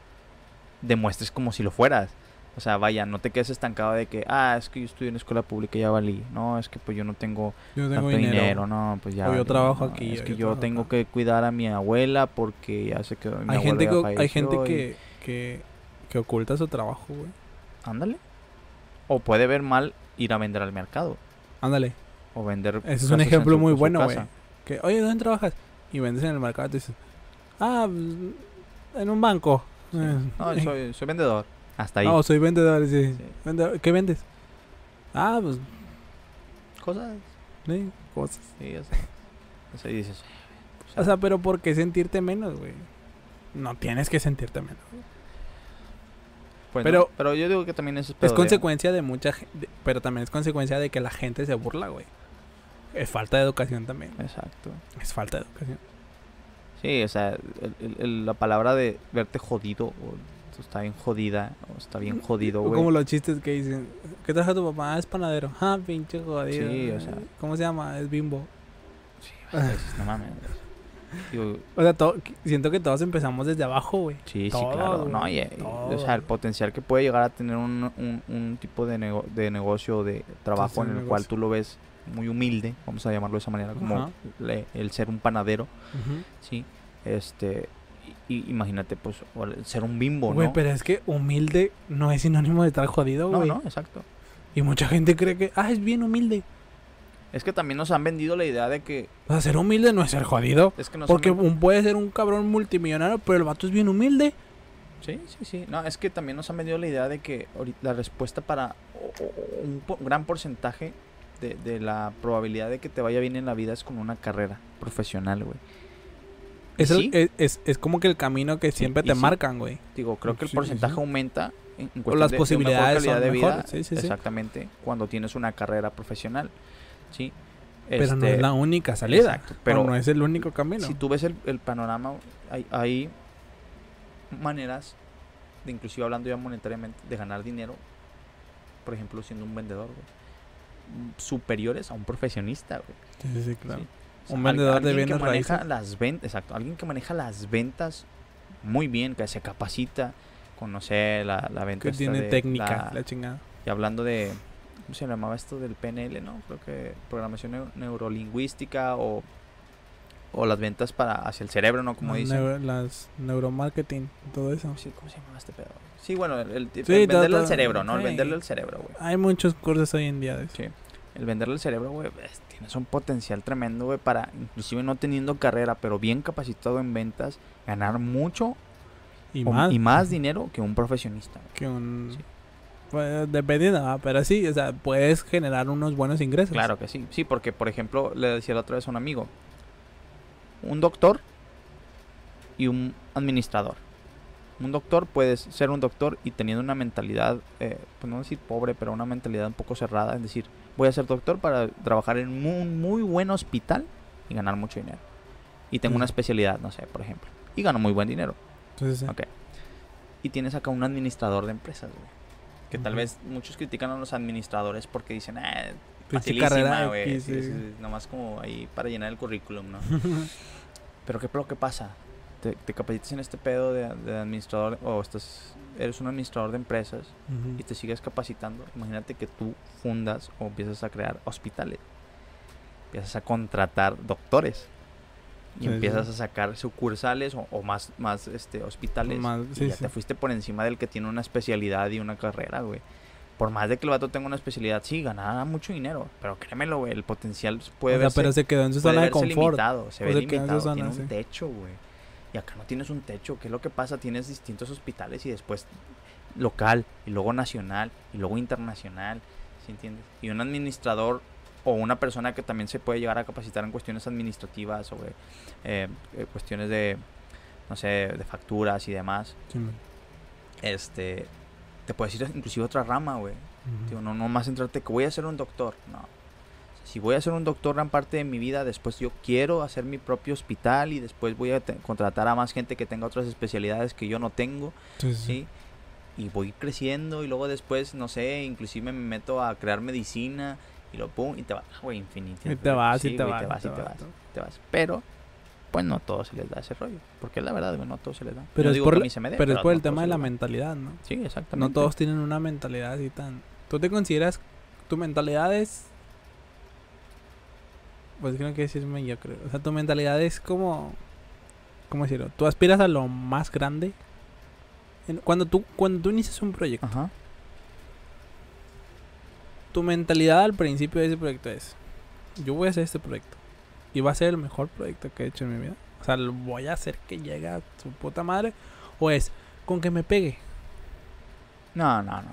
[0.81, 2.09] demuestres como si lo fueras.
[2.57, 5.15] O sea, vaya, no te quedes estancado de que, ah, es que yo estudio en
[5.15, 6.23] escuela pública y ya valí.
[6.33, 8.31] No, es que pues yo no tengo Yo tengo tanto dinero.
[8.41, 8.67] dinero.
[8.67, 9.29] no, pues ya.
[9.29, 10.89] O yo trabajo no, aquí, Es o que yo yo tengo acá".
[10.89, 13.37] que cuidar a mi abuela porque ya se quedó.
[13.39, 15.61] mi Hay gente, que, hay gente y- que, que,
[16.09, 17.29] que oculta su trabajo, güey.
[17.83, 18.17] Ándale.
[19.07, 21.17] O puede ver mal ir a vender al mercado.
[21.61, 21.93] Ándale.
[22.35, 22.81] O vender.
[22.85, 24.17] Ese es un ejemplo su- muy bueno, güey.
[24.65, 25.53] Que, oye, ¿dónde trabajas?
[25.91, 26.95] Y vendes en el mercado y te dices,
[27.59, 29.63] ah, pues, en un banco.
[29.91, 29.97] Sí.
[29.99, 31.45] Eh, No, soy, soy vendedor.
[31.77, 32.07] Hasta ahí.
[32.07, 33.15] No, soy vendedor, sí.
[33.17, 33.23] Sí.
[33.43, 34.19] Vendedor, ¿Qué vendes?
[35.13, 35.57] Ah, pues,
[36.83, 37.11] Cosas.
[37.65, 38.39] sí, cosas.
[38.59, 38.97] Sí, o sea.
[39.73, 40.21] O sea, y dices.
[40.95, 42.73] O sea, pero ¿por qué sentirte menos, güey?
[43.53, 44.77] No tienes que sentirte menos.
[46.73, 48.13] Pues pero- no, pero yo digo que también es.
[48.21, 51.87] Es consecuencia de mucha gente, pero también es consecuencia de que la gente se burla,
[51.89, 52.05] güey.
[52.93, 54.11] Es falta de educación también.
[54.19, 54.71] Exacto.
[55.01, 55.77] Es falta de educación.
[56.81, 57.37] Sí, o sea,
[57.99, 60.15] el- la palabra de verte jodido, o
[60.59, 62.75] está bien jodida, o está bien jodido, O güey.
[62.75, 63.87] como los chistes que dicen,
[64.25, 64.93] ¿qué trabaja tu papá?
[64.95, 65.51] Ah, es panadero.
[65.61, 66.69] Ah, pinche jodido.
[66.71, 67.13] Sí, o sea.
[67.39, 67.97] ¿Cómo se llama?
[67.99, 68.45] Es bimbo.
[69.21, 70.29] Sí, o sea, dices, no mames.
[71.31, 74.15] Digo, O sea, to- siento que todos empezamos desde abajo, güey.
[74.25, 75.05] sí, sí, claro.
[75.09, 78.57] No, y, y, o sea, el potencial que puede llegar a tener un, un, un
[78.59, 81.09] tipo de, nego- de negocio, de trabajo en el negocio.
[81.09, 81.77] cual tú lo ves
[82.13, 85.67] muy humilde, vamos a llamarlo de esa manera, como le- el ser un panadero.
[86.41, 86.63] ¿sí?
[87.05, 87.69] Este,
[88.27, 89.17] y, imagínate, pues,
[89.63, 90.53] ser un bimbo, Güey, ¿no?
[90.53, 93.49] pero es que humilde no es sinónimo de estar jodido, No, güey.
[93.49, 94.03] no, exacto.
[94.55, 96.43] Y mucha gente cree que, ah, es bien humilde.
[97.31, 99.07] Es que también nos han vendido la idea de que...
[99.27, 100.73] O sea, ser humilde no es ser jodido.
[100.77, 103.67] Es que nos Porque han ven- un, puede ser un cabrón multimillonario, pero el vato
[103.67, 104.33] es bien humilde.
[105.01, 105.65] Sí, sí, sí.
[105.69, 107.47] No, es que también nos han vendido la idea de que
[107.81, 108.75] la respuesta para
[109.63, 110.93] un gran porcentaje
[111.39, 114.15] de, de la probabilidad de que te vaya bien en la vida es con una
[114.15, 115.57] carrera profesional, güey.
[116.77, 119.19] Es, el- sí, es, es- es como que el camino que siempre te sí.
[119.21, 119.77] marcan, güey.
[119.95, 122.95] digo, creo que el porcentaje aumenta en, en O cuestión las de- de, posibilidades mejor
[122.95, 123.23] calidad son
[123.71, 123.99] de vida.
[124.01, 126.49] Exactamente, cuando tienes una carrera profesional,
[127.11, 127.31] ¿sí?
[127.89, 129.33] Pero no Este, es la única salida.
[129.35, 130.85] exacto, pero no es el único camino.
[130.85, 132.13] Si tú ves el, el panorama,
[132.51, 133.09] hay, hay
[134.39, 134.95] maneras,
[135.65, 137.75] de inclusive hablando ya monetariamente, de ganar dinero,
[138.85, 139.97] por ejemplo, siendo un vendedor, güey,
[141.17, 142.97] superiores a un profesionista, güey.
[143.21, 143.81] Sí, sí, sí, claro.
[143.81, 143.87] ¿sí?
[144.25, 145.67] O sea, Un al- vendedor de alguien que bienes maneja raíces.
[145.67, 148.05] las ventas, exacto, alguien que maneja las ventas
[148.63, 150.13] muy bien, que se capacita,
[150.59, 153.39] conoce la, la venta Que tiene de técnica, la- la chingada.
[153.65, 154.31] y hablando de,
[154.89, 156.41] ¿cómo se llamaba esto del PNL, no?
[156.47, 159.21] Creo que programación neu- neurolingüística o,
[160.33, 161.95] o las ventas para hacia el cerebro, ¿no?
[161.95, 162.37] Como dicen.
[162.37, 164.73] neuro- las neuromarketing, todo eso.
[164.77, 165.67] Sí, ¿Cómo se llamaba este pedo?
[166.01, 167.93] Sí, bueno, el, el- el todo- venderle al cerebro, ¿no?
[167.95, 168.05] El sí.
[168.05, 168.95] venderle al cerebro, güey.
[168.99, 170.55] Hay muchos cursos hoy en día de eso.
[170.57, 170.63] Sí.
[171.13, 172.09] El venderle al cerebro, güey,
[172.47, 177.37] tienes un potencial tremendo, güey, para, inclusive no teniendo carrera, pero bien capacitado en ventas,
[177.67, 178.55] ganar mucho
[179.35, 179.71] Y o- más.
[179.71, 181.39] y más dinero que un profesionista.
[181.53, 182.15] Que un...
[182.17, 182.23] Sí.
[182.91, 186.53] Pues, dependiendo, pero sí, o sea, puedes generar unos buenos ingresos.
[186.53, 187.05] Claro que sí.
[187.11, 189.27] Sí, porque, por ejemplo, le decía la otra vez a un amigo,
[190.63, 191.21] un doctor
[192.57, 193.75] y un administrador.
[194.59, 198.75] Un doctor puedes ser un doctor y teniendo una mentalidad, eh, pues no decir pobre,
[198.75, 202.45] pero una mentalidad un poco cerrada, es decir, voy a ser doctor para trabajar en
[202.45, 203.85] un muy buen hospital
[204.27, 204.97] y ganar mucho dinero.
[205.71, 208.35] Y tengo una especialidad, no sé, por ejemplo, y gano muy buen dinero.
[208.73, 209.05] Entonces, sí.
[209.05, 209.21] Ok.
[210.23, 212.18] Y tienes acá un administrador de empresas, güey.
[212.69, 215.71] Que tal vez muchos critican a los administradores porque dicen, ah,
[216.09, 217.19] facilísima, güey.
[217.19, 217.73] Sí, sí.
[217.79, 219.79] Nomás como ahí para llenar el currículum, ¿no?
[221.05, 221.89] Pero ¿qué lo que pasa?
[222.41, 226.57] Te, te capacitas en este pedo de, de administrador o estás, eres un administrador de
[226.57, 227.07] empresas
[227.57, 228.63] y te sigues capacitando.
[228.75, 231.79] Imagínate que tú fundas o empiezas a crear hospitales.
[232.85, 234.67] Empiezas a contratar doctores.
[235.57, 235.73] Y Sí, sí.
[235.73, 239.19] empiezas a sacar sucursales o, o más, más este, hospitales.
[239.19, 242.61] Más- y ya te fuiste por encima del que tiene una especialidad y una carrera,
[242.61, 242.81] güey.
[243.37, 246.07] Por más de que el vato tenga una especialidad, sí, ganará mucho dinero.
[246.21, 249.01] Pero créemelo, güey, el potencial puede O sea, verse, pero se quedó en su zona
[249.03, 249.35] de confort.
[249.37, 249.91] limitado.
[249.91, 251.71] Se O ve se limitado, zona, tiene un techo, güey.
[252.33, 253.37] Y acá no tienes un techo.
[253.39, 253.97] ¿Qué es lo que pasa?
[253.97, 255.65] Tienes distintos hospitales y después
[256.37, 259.21] local, y luego nacional, y luego internacional.
[259.65, 260.03] ¿Sí entiendes?
[260.21, 261.21] Y un administrador
[261.63, 265.09] o una persona que también se puede llegar a capacitar en cuestiones administrativas, sobre
[265.63, 265.87] eh,
[266.17, 266.97] eh, cuestiones de,
[267.69, 269.35] no sé, de facturas y demás.
[269.51, 269.59] Sí.
[270.61, 271.25] Este,
[271.85, 273.33] te puedes ir inclusive a otra rama, güey.
[273.87, 275.75] Digo, no, no más centrarte que voy a ser un doctor.
[275.91, 276.07] No.
[276.85, 279.83] Si voy a ser un doctor gran parte de mi vida, después yo quiero hacer
[279.83, 283.93] mi propio hospital y después voy a contratar a más gente que tenga otras especialidades
[283.93, 285.25] que yo no tengo, Sí, sí, sí.
[285.25, 285.47] ¿sí?
[286.17, 290.57] Y voy creciendo y luego después, no sé, inclusive me meto a crear medicina
[290.93, 292.51] y lo pum y te vas, güey, infinito.
[292.51, 293.95] Y te vas, y te güey, vas, te vas, y te vas,
[294.33, 294.59] te vas.
[294.71, 295.03] Pero,
[295.71, 296.97] pues no a todos se les da ese rollo.
[297.21, 298.43] Porque es la verdad, güey, no a todos se les da.
[298.55, 299.71] Pero es digo por que a la- mí se me dé, Pero es por no
[299.75, 300.91] el tema de la mentalidad, ¿no?
[301.03, 301.57] Sí, exactamente.
[301.57, 303.41] No todos tienen una mentalidad así tan...
[303.69, 304.39] ¿Tú te consideras...
[304.87, 305.85] Tu mentalidad es...
[308.21, 309.37] Pues creo que sí es mediocre.
[309.45, 310.93] O sea, tu mentalidad es como...
[311.89, 312.29] ¿Cómo decirlo?
[312.35, 313.93] Tú aspiras a lo más grande.
[315.23, 317.09] Cuando tú, cuando tú inicias un proyecto, Ajá.
[319.71, 321.75] Tu mentalidad al principio de ese proyecto es...
[322.45, 323.37] Yo voy a hacer este proyecto.
[323.93, 325.75] Y va a ser el mejor proyecto que he hecho en mi vida.
[326.01, 328.53] O sea, lo voy a hacer que llegue a su puta madre.
[328.99, 329.31] O es
[329.65, 330.37] con que me pegue.
[331.75, 332.29] No, no, no.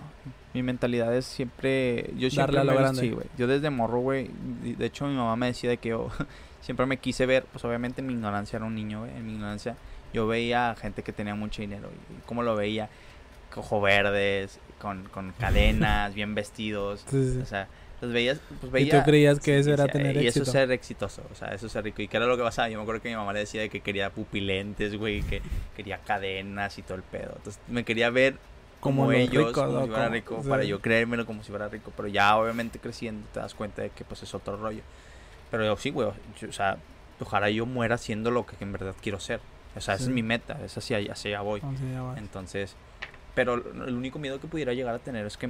[0.54, 2.10] Mi mentalidad es siempre.
[2.16, 2.56] Yo siempre.
[2.56, 3.00] Darle a lo me- grande.
[3.02, 3.26] Sí, güey.
[3.36, 4.30] Yo desde morro, güey.
[4.78, 6.08] De hecho, mi mamá me decía de que yo
[6.60, 7.44] siempre me quise ver.
[7.52, 9.10] Pues obviamente en mi ignorancia era un niño, güey.
[9.16, 9.76] En mi ignorancia
[10.12, 11.90] yo veía gente que tenía mucho dinero.
[12.16, 12.88] Y cómo lo veía.
[13.54, 17.04] Cojo verdes, con, con cadenas, bien vestidos.
[17.10, 17.38] Sí, sí.
[17.40, 17.68] O sea,
[18.00, 18.38] los veías.
[18.60, 18.98] Pues Y veía.
[18.98, 20.44] tú creías que eso era tener Y eso éxito.
[20.44, 21.22] es ser exitoso.
[21.32, 22.02] O sea, eso es ser rico.
[22.02, 22.68] ¿Y qué era lo que pasaba?
[22.68, 25.22] Yo me acuerdo que mi mamá le decía de que quería pupilentes, güey.
[25.22, 25.40] Que
[25.76, 27.32] quería cadenas y todo el pedo.
[27.36, 28.36] Entonces me quería ver
[28.80, 30.48] como, los ellos, ricos, como si fuera Como- rico, sí.
[30.48, 33.90] para yo creérmelo como si fuera rico, pero ya obviamente creciendo te das cuenta de
[33.90, 34.82] que pues es otro rollo.
[35.50, 36.08] Pero yo sí, güey,
[36.40, 36.76] yo- o sea,
[37.18, 39.40] ojalá yo muera siendo lo que en verdad quiero ser.
[39.74, 40.10] O sea, esa Sí.
[40.10, 41.62] es mi meta, es hacia, hacia allá voy.
[42.16, 42.76] Entonces,
[43.36, 45.48] pero el único miedo que pudiera llegar a tener es que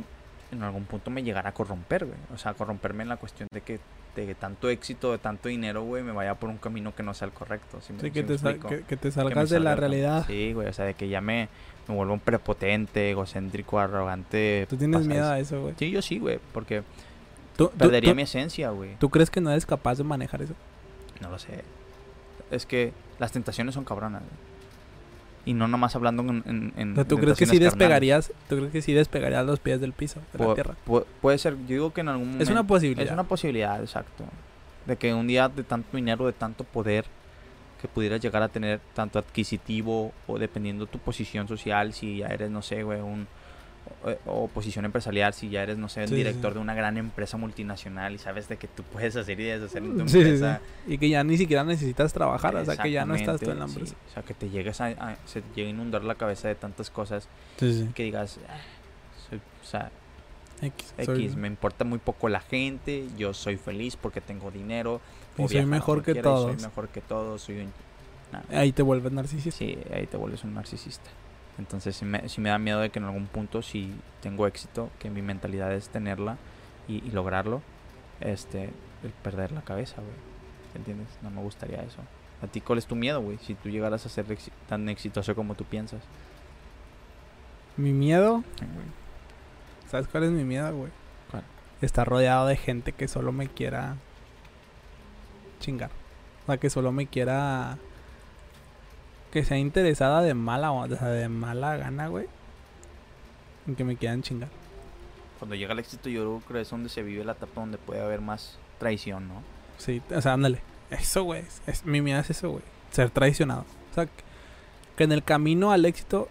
[0.52, 2.18] en algún punto me llegara a corromper, güey.
[2.34, 3.80] O sea, corromperme en la cuestión de que
[4.14, 7.26] de tanto éxito, de tanto dinero, güey, me vaya por un camino que no sea
[7.26, 7.80] el correcto.
[7.82, 8.68] ¿sí me- que, te sal- explico?
[8.68, 10.24] que, que te que me salgas de la realidad.
[10.26, 11.48] Sí, güey, o sea, de que ya me,
[11.88, 14.66] me vuelvo un prepotente, egocéntrico, arrogante.
[14.70, 15.74] Tú tienes miedo a eso, güey.
[15.78, 16.82] Sí, yo sí, güey, porque
[17.56, 18.96] ¿Tú, tú- perdería tú- mi esencia, güey.
[18.98, 20.54] ¿Tú crees que no eres capaz de manejar eso?
[21.20, 21.62] No lo sé.
[22.50, 24.45] Es que las tentaciones son cabronas, güey.
[25.46, 26.42] Y no nomás hablando en...
[26.44, 29.92] en, en ¿Tú crees que sí despegarías, tú crees que sí despegarías los pies del
[29.94, 30.74] piso, de la tierra?
[30.86, 32.42] pu- puede ser, yo digo que en algún momento...
[32.42, 33.06] Es una posibilidad.
[33.06, 34.24] Es una posibilidad, exacto.
[34.86, 37.04] De que un día de tanto dinero, de tanto poder
[37.80, 42.50] que pudieras llegar a tener, tanto adquisitivo o dependiendo tu posición social, si ya eres,
[42.50, 43.26] no sé, güey, un...
[44.26, 46.54] O, o posición empresarial, si ya eres, no sé, Sí, sí, director sí.
[46.54, 49.98] de una gran empresa multinacional y sabes de que tú puedes hacer y deshacer en
[49.98, 50.60] tu Sí, empresa.
[50.86, 53.58] Y que ya ni siquiera necesitas trabajar, o sea, que ya no estás tú en
[53.58, 53.94] la empresa.
[54.10, 56.54] O sea, que te llegues a, a- se te llegue a inundar la cabeza de
[56.54, 57.28] tantas cosas
[57.94, 58.58] que digas, "Ah,
[59.28, 59.90] soy- o sea,
[60.62, 60.94] X.
[60.98, 65.00] X, soy- me importa muy poco la gente, yo soy feliz porque tengo dinero.
[65.38, 66.52] Y soy mejor que quiera todos.
[66.54, 67.72] Soy mejor que todos, soy un...
[68.32, 69.58] nah, Ahí te vuelves narcisista.
[69.58, 71.10] Sí, ahí te vuelves un narcisista.
[71.58, 74.90] Entonces sí me, sí me da miedo de que en algún punto si tengo éxito,
[74.98, 76.36] que mi mentalidad es tenerla
[76.86, 77.62] y, y lograrlo,
[78.20, 78.70] este,
[79.02, 80.14] el perder la cabeza, güey.
[80.74, 81.08] ¿Entiendes?
[81.22, 82.00] No me gustaría eso.
[82.42, 83.38] ¿A ti cuál es tu miedo, güey?
[83.38, 84.26] Si tú llegaras a ser
[84.68, 86.02] tan exitoso como tú piensas.
[87.76, 88.44] Mi miedo.
[89.90, 90.90] ¿sabes cuál es mi miedo, güey?
[91.30, 91.44] ¿Cuál?
[91.80, 93.96] Estar rodeado de gente que solo me quiera
[95.60, 95.90] chingar.
[96.42, 97.78] O sea, que solo me quiera
[99.36, 102.26] que sea interesada de mala o sea, de mala gana, güey.
[103.66, 104.48] En que me quieran chingar.
[105.38, 108.00] Cuando llega el éxito, yo creo que es donde se vive la etapa donde puede
[108.00, 109.42] haber más traición, ¿no?
[109.76, 110.60] Sí, o sea, ándale.
[110.90, 111.40] Eso, güey.
[111.42, 112.62] Es, es- mi miedo es eso, güey.
[112.92, 113.66] Ser traicionado.
[113.90, 114.12] O sea, que,
[114.96, 116.28] que en el camino al éxito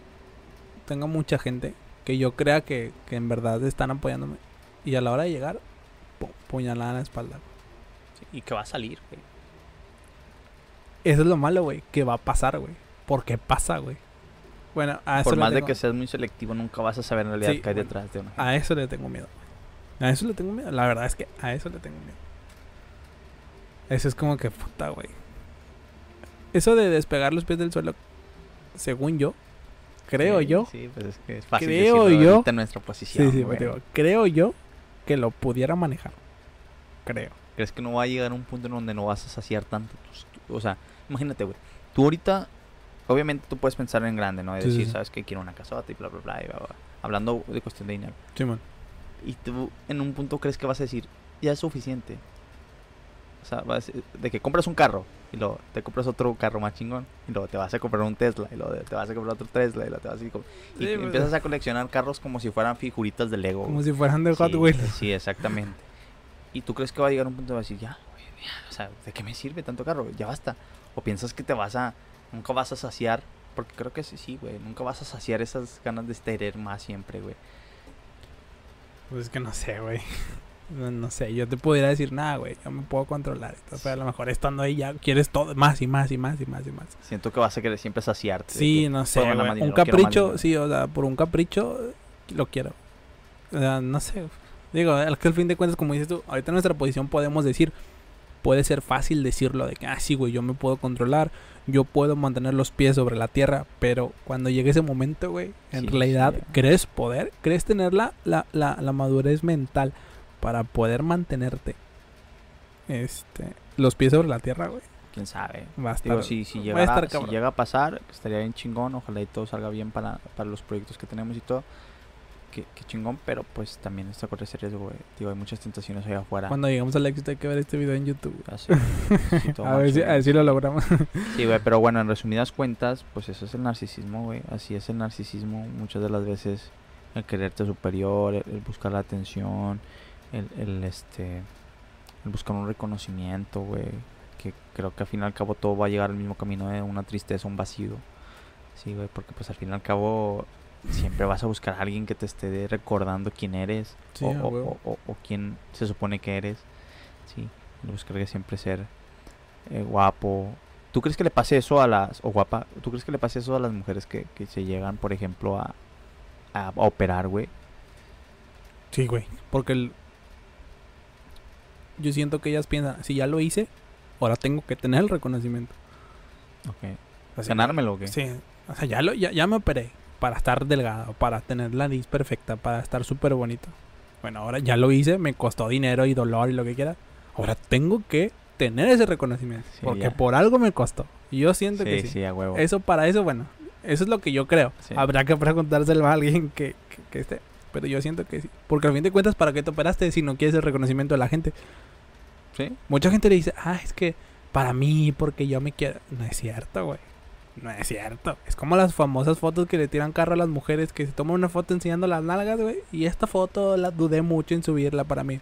[0.88, 1.76] tenga mucha gente
[2.06, 4.38] que yo crea que, que en verdad están apoyándome.
[4.84, 5.60] Y a la hora de llegar,
[6.20, 7.38] pu- puñalada en la espalda.
[8.20, 9.22] Sí, y que va a salir, güey.
[11.04, 11.84] Eso es lo malo, güey.
[11.92, 12.74] Que va a pasar, güey.
[13.06, 13.98] Porque pasa, güey.
[14.74, 17.26] Bueno, a eso Por le más de que seas muy selectivo, nunca vas a saber
[17.26, 17.88] en realidad Sí, qué hay bueno.
[17.88, 18.32] detrás de una.
[18.36, 19.28] A eso le tengo miedo.
[20.00, 20.70] A eso le tengo miedo.
[20.72, 22.18] La verdad es que a eso le tengo miedo.
[23.90, 25.08] Eso es como que puta, güey.
[26.54, 27.94] Eso de despegar los pies del suelo,
[28.76, 29.34] según yo,
[30.08, 33.32] creo Sí, yo, Sí, pues es que es fácil Creo yo- ahorita en nuestra posición.
[33.32, 33.58] sí, sí, güey.
[33.58, 34.54] te digo, creo yo
[35.06, 36.12] que lo pudiera manejar.
[37.04, 37.30] Creo.
[37.56, 39.64] ¿Crees que no va a llegar a un punto en donde no vas a saciar
[39.66, 39.94] tanto?
[40.10, 40.78] tus- tu- o sea,
[41.10, 41.56] imagínate, güey.
[41.94, 42.48] Tú ahorita,
[43.08, 44.56] obviamente tú puedes pensar en grande, ¿no?
[44.56, 44.92] Sí, sí, decir, sí.
[44.92, 46.70] sabes que quiero una casota y bla, bla, bla, y bla, bla.
[47.02, 48.14] Hablando de cuestión de dinero.
[48.36, 48.60] Simón.
[49.26, 51.06] Y tú en un punto crees que vas a decir,
[51.42, 52.18] ya es suficiente.
[53.42, 56.74] O sea, vas- de que compras un carro y luego te compras otro carro más
[56.74, 59.34] chingón y luego te vas a comprar un Tesla y luego te vas a comprar
[59.36, 60.24] otro Tesla y luego te vas a...
[60.24, 60.32] Y Sí,
[60.78, 63.64] pues, empiezas a coleccionar carros como si fueran figuritas de Lego.
[63.66, 64.82] Como si fueran de Hot Sí, Wheels.
[64.96, 65.78] Sí, exactamente.
[66.54, 67.98] Y tú crees que va a llegar un punto de decir, ya,
[68.70, 70.08] o sea, ¿de qué me sirve tanto carro?
[70.18, 70.56] Ya basta.
[70.96, 71.94] O piensas que te vas a,
[72.32, 73.24] nunca vas a saciar,
[73.56, 76.84] porque creo que sí, sí, güey, nunca vas a saciar esas ganas de tener más
[76.84, 77.36] siempre, güey.
[79.10, 80.02] Pues es que no sé, güey.
[80.70, 82.58] No, no sé, yo te pudiera decir nada, güey.
[82.66, 83.56] Yo me puedo controlar.
[83.70, 86.42] todo, Pero a lo mejor estando ahí ya quieres todo, más y más y más
[86.42, 86.88] y más y más.
[87.04, 88.52] Siento que vas a querer siempre saciarte.
[88.52, 89.22] Sí, no sé.
[89.22, 91.80] güey, Un capricho, sí, o sea, por un capricho
[92.30, 92.72] lo quiero.
[93.52, 94.26] O sea, no sé.
[94.74, 97.72] Digo, que al fin de cuentas, como dices tú, ahorita en nuestra posición podemos decir,
[98.46, 101.32] puede ser fácil decirlo de que, ah, sí, güey, yo me puedo controlar,
[101.66, 105.82] yo puedo mantener los pies sobre la tierra, pero cuando llegue ese momento, güey, en
[105.82, 106.42] Sí, realidad, sí.
[106.52, 107.32] ¿crees poder?
[107.42, 109.94] ¿Crees tener la, la, la, la madurez mental
[110.42, 111.74] para poder mantenerte
[112.88, 114.82] este, los pies sobre la tierra, güey?
[115.14, 115.64] Quién sabe.
[115.84, 118.40] Va a estar, Digo, si, si, va a llegara- estar si llega a pasar, estaría
[118.40, 118.94] bien chingón.
[118.96, 121.64] Ojalá y todo salga bien para, para los proyectos que tenemos y todo.
[122.56, 124.96] Qué, qué chingón, pero pues también está corre ese riesgo, güey.
[125.20, 126.48] Digo, hay muchas tentaciones allá afuera.
[126.48, 128.42] Cuando lleguemos al éxito hay que ver este video en YouTube.
[129.42, 130.86] sí, todo A ver, si, a ver si lo logramos.
[131.36, 134.42] Sí, güey, pero bueno, en resumidas cuentas, pues eso es el narcisismo, güey.
[134.50, 135.68] Así es el narcisismo.
[135.68, 136.72] Muchas de las veces
[137.14, 139.82] el quererte superior, el, el buscar la atención,
[140.32, 141.40] el, el, este,
[142.24, 143.84] el buscar un reconocimiento, güey.
[144.38, 146.70] Que creo que al fin y al cabo todo va a llegar al mismo camino
[146.70, 147.98] de una tristeza, un vacío.
[148.76, 150.46] Sí, güey, porque pues al fin y al cabo
[150.92, 155.58] siempre vas a buscar a alguien que te esté recordando quién eres Sí, o, quién
[155.74, 156.58] se supone que eres.
[157.34, 157.50] Sí,
[157.84, 158.86] buscar que siempre ser
[159.72, 160.50] eh, guapo.
[160.92, 163.40] ¿Tú crees que le pase eso a las, o guapa, tú crees que le pase
[163.40, 165.76] eso a las mujeres que, que se llegan, por ejemplo, a,
[166.54, 167.50] a, a operar, güey?
[168.92, 169.26] Sí, güey.
[169.52, 169.92] Porque el...
[171.98, 173.68] yo siento que ellas piensan, si ya lo hice,
[174.22, 175.74] ahora tengo que tener el reconocimiento.
[176.70, 176.98] Ok.
[177.36, 178.08] Así, ¿Ganármelo o qué?
[178.08, 178.32] Sí.
[178.70, 182.08] O sea, ya, lo, ya, ya me operé para estar delgado, para tener la nariz
[182.08, 183.68] perfecta, para estar súper bonito.
[184.22, 186.96] Bueno, ahora ya lo hice, me costó dinero y dolor y lo que quiera.
[187.36, 189.68] Ahora tengo que tener ese reconocimiento.
[189.74, 190.12] Sí, porque ya.
[190.12, 191.06] por algo me costó.
[191.32, 192.14] Y yo siento que Sí, sí.
[192.14, 192.58] sí, a huevo.
[192.58, 193.46] Eso para eso, bueno,
[193.84, 194.72] eso es lo que yo creo.
[194.96, 197.40] Habrá que preguntárselo a alguien que, que, que esté.
[197.72, 198.50] Pero yo siento que sí.
[198.68, 201.20] Porque al fin de cuentas, ¿para qué te operaste si no quieres el reconocimiento de
[201.20, 201.52] la gente?
[202.56, 202.72] Sí.
[202.88, 204.16] Mucha gente le dice, ah, es que
[204.54, 206.00] para mí, porque yo me quiero.
[206.10, 207.00] No es cierto, güey.
[207.62, 208.38] No es cierto.
[208.46, 211.36] Es como las famosas fotos que le tiran carro a las mujeres que se toman
[211.36, 212.78] una foto enseñando las nalgas, güey.
[212.92, 215.40] Y esta foto la dudé mucho en subirla para mí.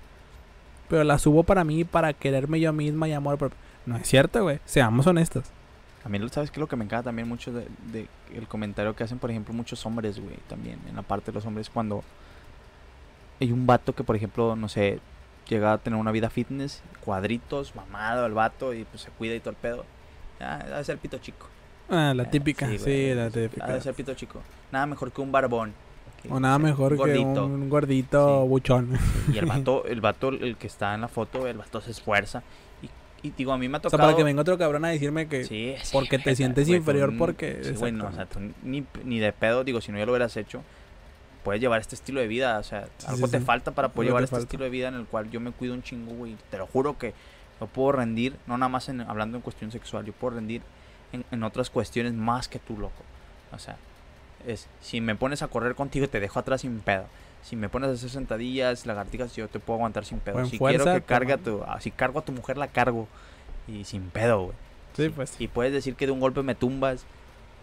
[0.89, 3.57] Pero la subo para mí, para quererme yo misma y amor propio.
[3.86, 4.59] No es cierto, güey.
[4.66, 5.45] Seamos honestos.
[6.05, 9.03] A mí, ¿sabes qué lo que me encanta también mucho de, de el comentario que
[9.05, 12.03] hacen, por ejemplo, muchos hombres, güey, también, en la parte de los hombres, cuando
[13.39, 14.99] hay un vato que, por ejemplo, no sé,
[15.47, 19.39] llega a tener una vida fitness, cuadritos, mamado el vato, y pues se cuida y
[19.39, 19.86] todo el pedo.
[20.41, 21.47] Ah, ha de ser pito chico.
[21.90, 22.68] Ah, la Eh, típica.
[22.68, 23.68] Sí, güey, la Ha típica.
[23.68, 24.42] de ser pito chico.
[24.72, 25.74] Nada mejor que un barbón.
[26.30, 28.48] O nada mejor que un gordito Sí.
[28.48, 28.98] buchón.
[29.34, 32.42] Y el vato, el vato, el que está en la foto, el vato se esfuerza.
[32.82, 34.08] Y, y digo, a mí me ha O sea, tocado...
[34.10, 35.44] para que venga otro cabrón a decirme que...
[35.44, 38.40] Sí, sí, porque te sientes güey, inferior tú- porque- Sí, güey, no, o sea, tú
[38.64, 40.62] ni, ni de pedo, digo, si no ya lo hubieras hecho,
[41.44, 43.46] puedes llevar este estilo de vida, o sea, Sí, algo sí, te sí.
[43.46, 44.46] falta para poder Algo llevar te este falta.
[44.46, 46.98] estilo de vida en el cual yo me cuido un chingo, güey, te lo juro
[46.98, 47.14] que
[47.60, 50.62] no puedo rendir, no nada más en, hablando en cuestión sexual, yo puedo rendir
[51.14, 53.03] en, en otras cuestiones más que tú, loco,
[53.53, 53.78] o sea,
[54.45, 57.05] es, si me pones a correr contigo te dejo atrás sin pedo.
[57.43, 60.45] Si me pones a hacer sentadillas, lagartijas, yo te puedo aguantar sin pedo.
[60.45, 62.68] Si fuerza, quiero que cargue a como- tu, ah, si cargo a tu mujer la
[62.70, 63.07] cargo
[63.68, 64.55] y sin pedo, güey.
[64.95, 65.36] Sí, pues.
[65.39, 67.05] Y puedes decir que de un golpe me tumbas,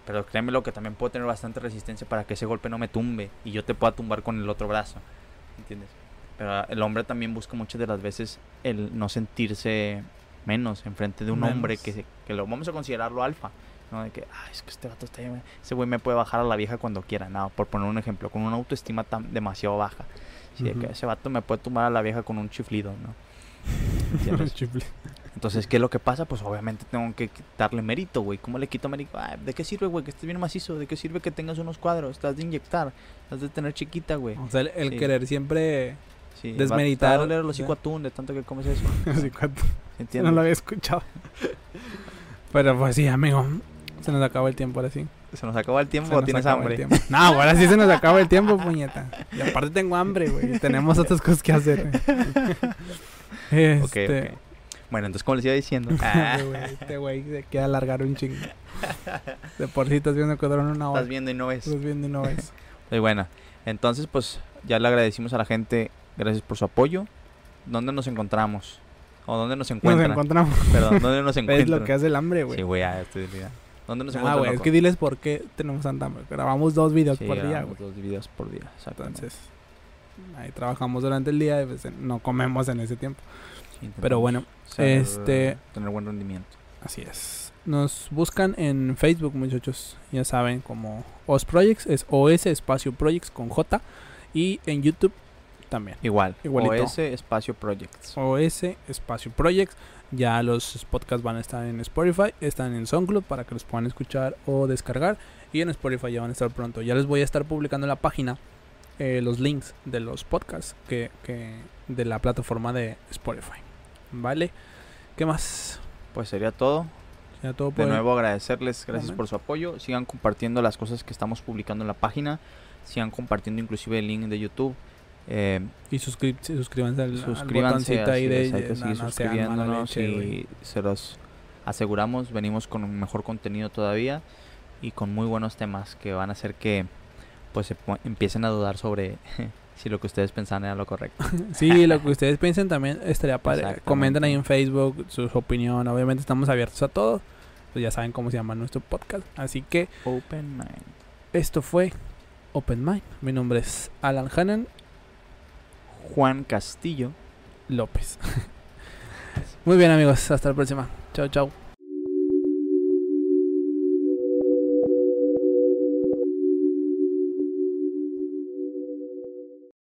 [0.07, 2.89] pero créeme lo que también puedo tener bastante resistencia para que ese golpe no me
[2.89, 4.99] tumbe y yo te pueda tumbar con el otro brazo.
[5.57, 5.89] ¿Entiendes?
[6.37, 10.03] Pero el hombre también busca muchas de las veces el no sentirse
[10.47, 13.51] menos enfrente de un hombre que, se- que lo vamos a considerarlo alfa.
[13.91, 14.05] ¿no?
[14.05, 15.21] De que, "Ay, es que este vato está
[15.63, 17.29] Ese güey me puede bajar a la vieja cuando quiera.
[17.29, 20.05] No, por poner un ejemplo, con una autoestima tan demasiado baja.
[20.57, 23.15] Sí, de que ese vato me puede tumbar a la vieja con un chiflido, ¿no?
[25.35, 26.25] Entonces, ¿qué es lo que pasa?
[26.25, 28.39] Pues obviamente tengo que darle mérito, güey.
[28.39, 29.19] ¿Cómo le quito mérito?
[29.45, 30.05] ¿De qué sirve, güey?
[30.05, 30.77] Que estés bien macizo.
[30.79, 32.13] ¿De qué sirve que tengas unos cuadros?
[32.13, 32.93] Estás de inyectar.
[33.25, 34.37] Estás de tener chiquita, güey.
[34.37, 34.97] O sea, el, el Sí.
[34.99, 35.97] querer siempre...
[36.41, 37.67] Sí, Desmeritar, Va a doler sea.
[37.71, 38.83] atún de tanto que comes eso.
[39.99, 40.23] ¿Entiendes?
[40.23, 41.03] no lo había escuchado.
[42.53, 43.47] Pero pues sí, amigo.
[44.01, 45.07] Se nos acaba el tiempo ahora sí.
[45.35, 46.87] ¿Se nos acaba el Se tiempo o tienes hambre?
[47.11, 49.11] No, ahora sí se nos acaba el tiempo, puñeta.
[49.33, 50.59] Y aparte tengo hambre, güey.
[50.59, 51.91] Tenemos otras cosas que hacer.
[53.51, 54.33] Este...
[54.91, 55.91] Bueno, entonces, como les iba diciendo.
[56.01, 58.35] Ah, Este güey, este güey se quiere alargar un chingo.
[59.59, 61.01] De por sí estás viendo que duran una hora.
[61.01, 61.67] estás viendo y no ves.
[61.67, 62.53] Estás viendo y no ves.
[62.91, 63.29] Muy buena.
[63.67, 65.91] Entonces, pues, ya le agradecimos a la gente.
[66.17, 67.07] Gracias por su apoyo.
[67.67, 68.79] ¿Dónde nos encontramos?
[69.27, 70.11] ¿O dónde nos Nos encuentran?
[70.11, 70.59] encontramos.
[70.73, 71.79] Perdón, ¿dónde nos Es encuentran?
[71.81, 72.57] lo que hace el hambre, güey.
[72.59, 73.51] Sí, güey, ya estoy ya.
[73.87, 74.39] ¿Dónde nos ah, encuentran?
[74.45, 76.25] güey, es que diles por qué tenemos tanta hambre.
[76.29, 77.91] Grabamos dos videos Sí, por día, grabamos güey.
[77.93, 78.71] dos videos por día.
[78.87, 79.37] Entonces,
[80.37, 83.21] ahí trabajamos durante el día y pues, no comemos en ese tiempo.
[83.81, 86.49] Sí, Pero bueno, ser- este- Tener buen rendimiento.
[86.83, 87.53] Así es.
[87.67, 89.97] Nos buscan en Facebook, muchachos.
[90.13, 93.81] Ya saben, como OS Projects, es OS Espacio Projects con J.
[94.33, 95.13] Y en YouTube
[95.71, 95.97] también.
[96.03, 96.35] Igual.
[96.45, 96.85] Igualito.
[96.85, 98.17] OS Espacio Projects.
[98.17, 99.77] OS Espacio Projects.
[100.13, 103.87] Ya los podcasts van a estar en Spotify, están en SoundCloud para que los puedan
[103.87, 105.17] escuchar o descargar.
[105.53, 106.83] Y en Spotify ya van a estar pronto.
[106.83, 108.37] Ya les voy a estar publicando en la página
[108.99, 111.55] eh, los links de los podcasts que, que
[111.89, 113.61] de la plataforma de Spotify.
[114.13, 114.51] ¿Vale?
[115.17, 115.81] ¿Qué más?
[116.13, 116.87] Pues sería todo.
[117.43, 119.79] Ya todo De nuevo agradecerles, gracias por su apoyo.
[119.79, 122.39] Sigan compartiendo las cosas que estamos publicando en la página.
[122.85, 124.75] Sigan compartiendo inclusive el link de YouTube.
[125.29, 125.61] Eh,
[125.91, 130.47] Y suscri- suscríbanse al, suscríbanse, ahí de, es, hay que seguir no suscribiéndonos leche, y
[130.63, 131.19] se los
[131.65, 134.23] aseguramos, venimos con un mejor contenido todavía
[134.83, 136.87] y con muy buenos temas que van a hacer que
[137.53, 139.19] pues se empiecen a dudar sobre
[139.77, 141.25] si lo que ustedes pensaban era lo correcto.
[141.55, 143.81] Sí, lo que ustedes piensen también estaría padre.
[143.85, 145.87] Comenten ahí en Facebook su opinión.
[145.89, 147.21] Obviamente estamos abiertos a todo.
[147.73, 149.25] Pues ya saben cómo se llama nuestro podcast.
[149.37, 150.71] Así que Open mind.
[151.33, 151.93] esto fue
[152.53, 153.03] Open Mind.
[153.21, 154.67] Mi nombre es Alan Hannan
[156.15, 157.13] Juan Castillo.
[157.69, 158.19] López.
[159.65, 160.89] Muy bien amigos, hasta la próxima.
[161.13, 161.70] Chao, chao.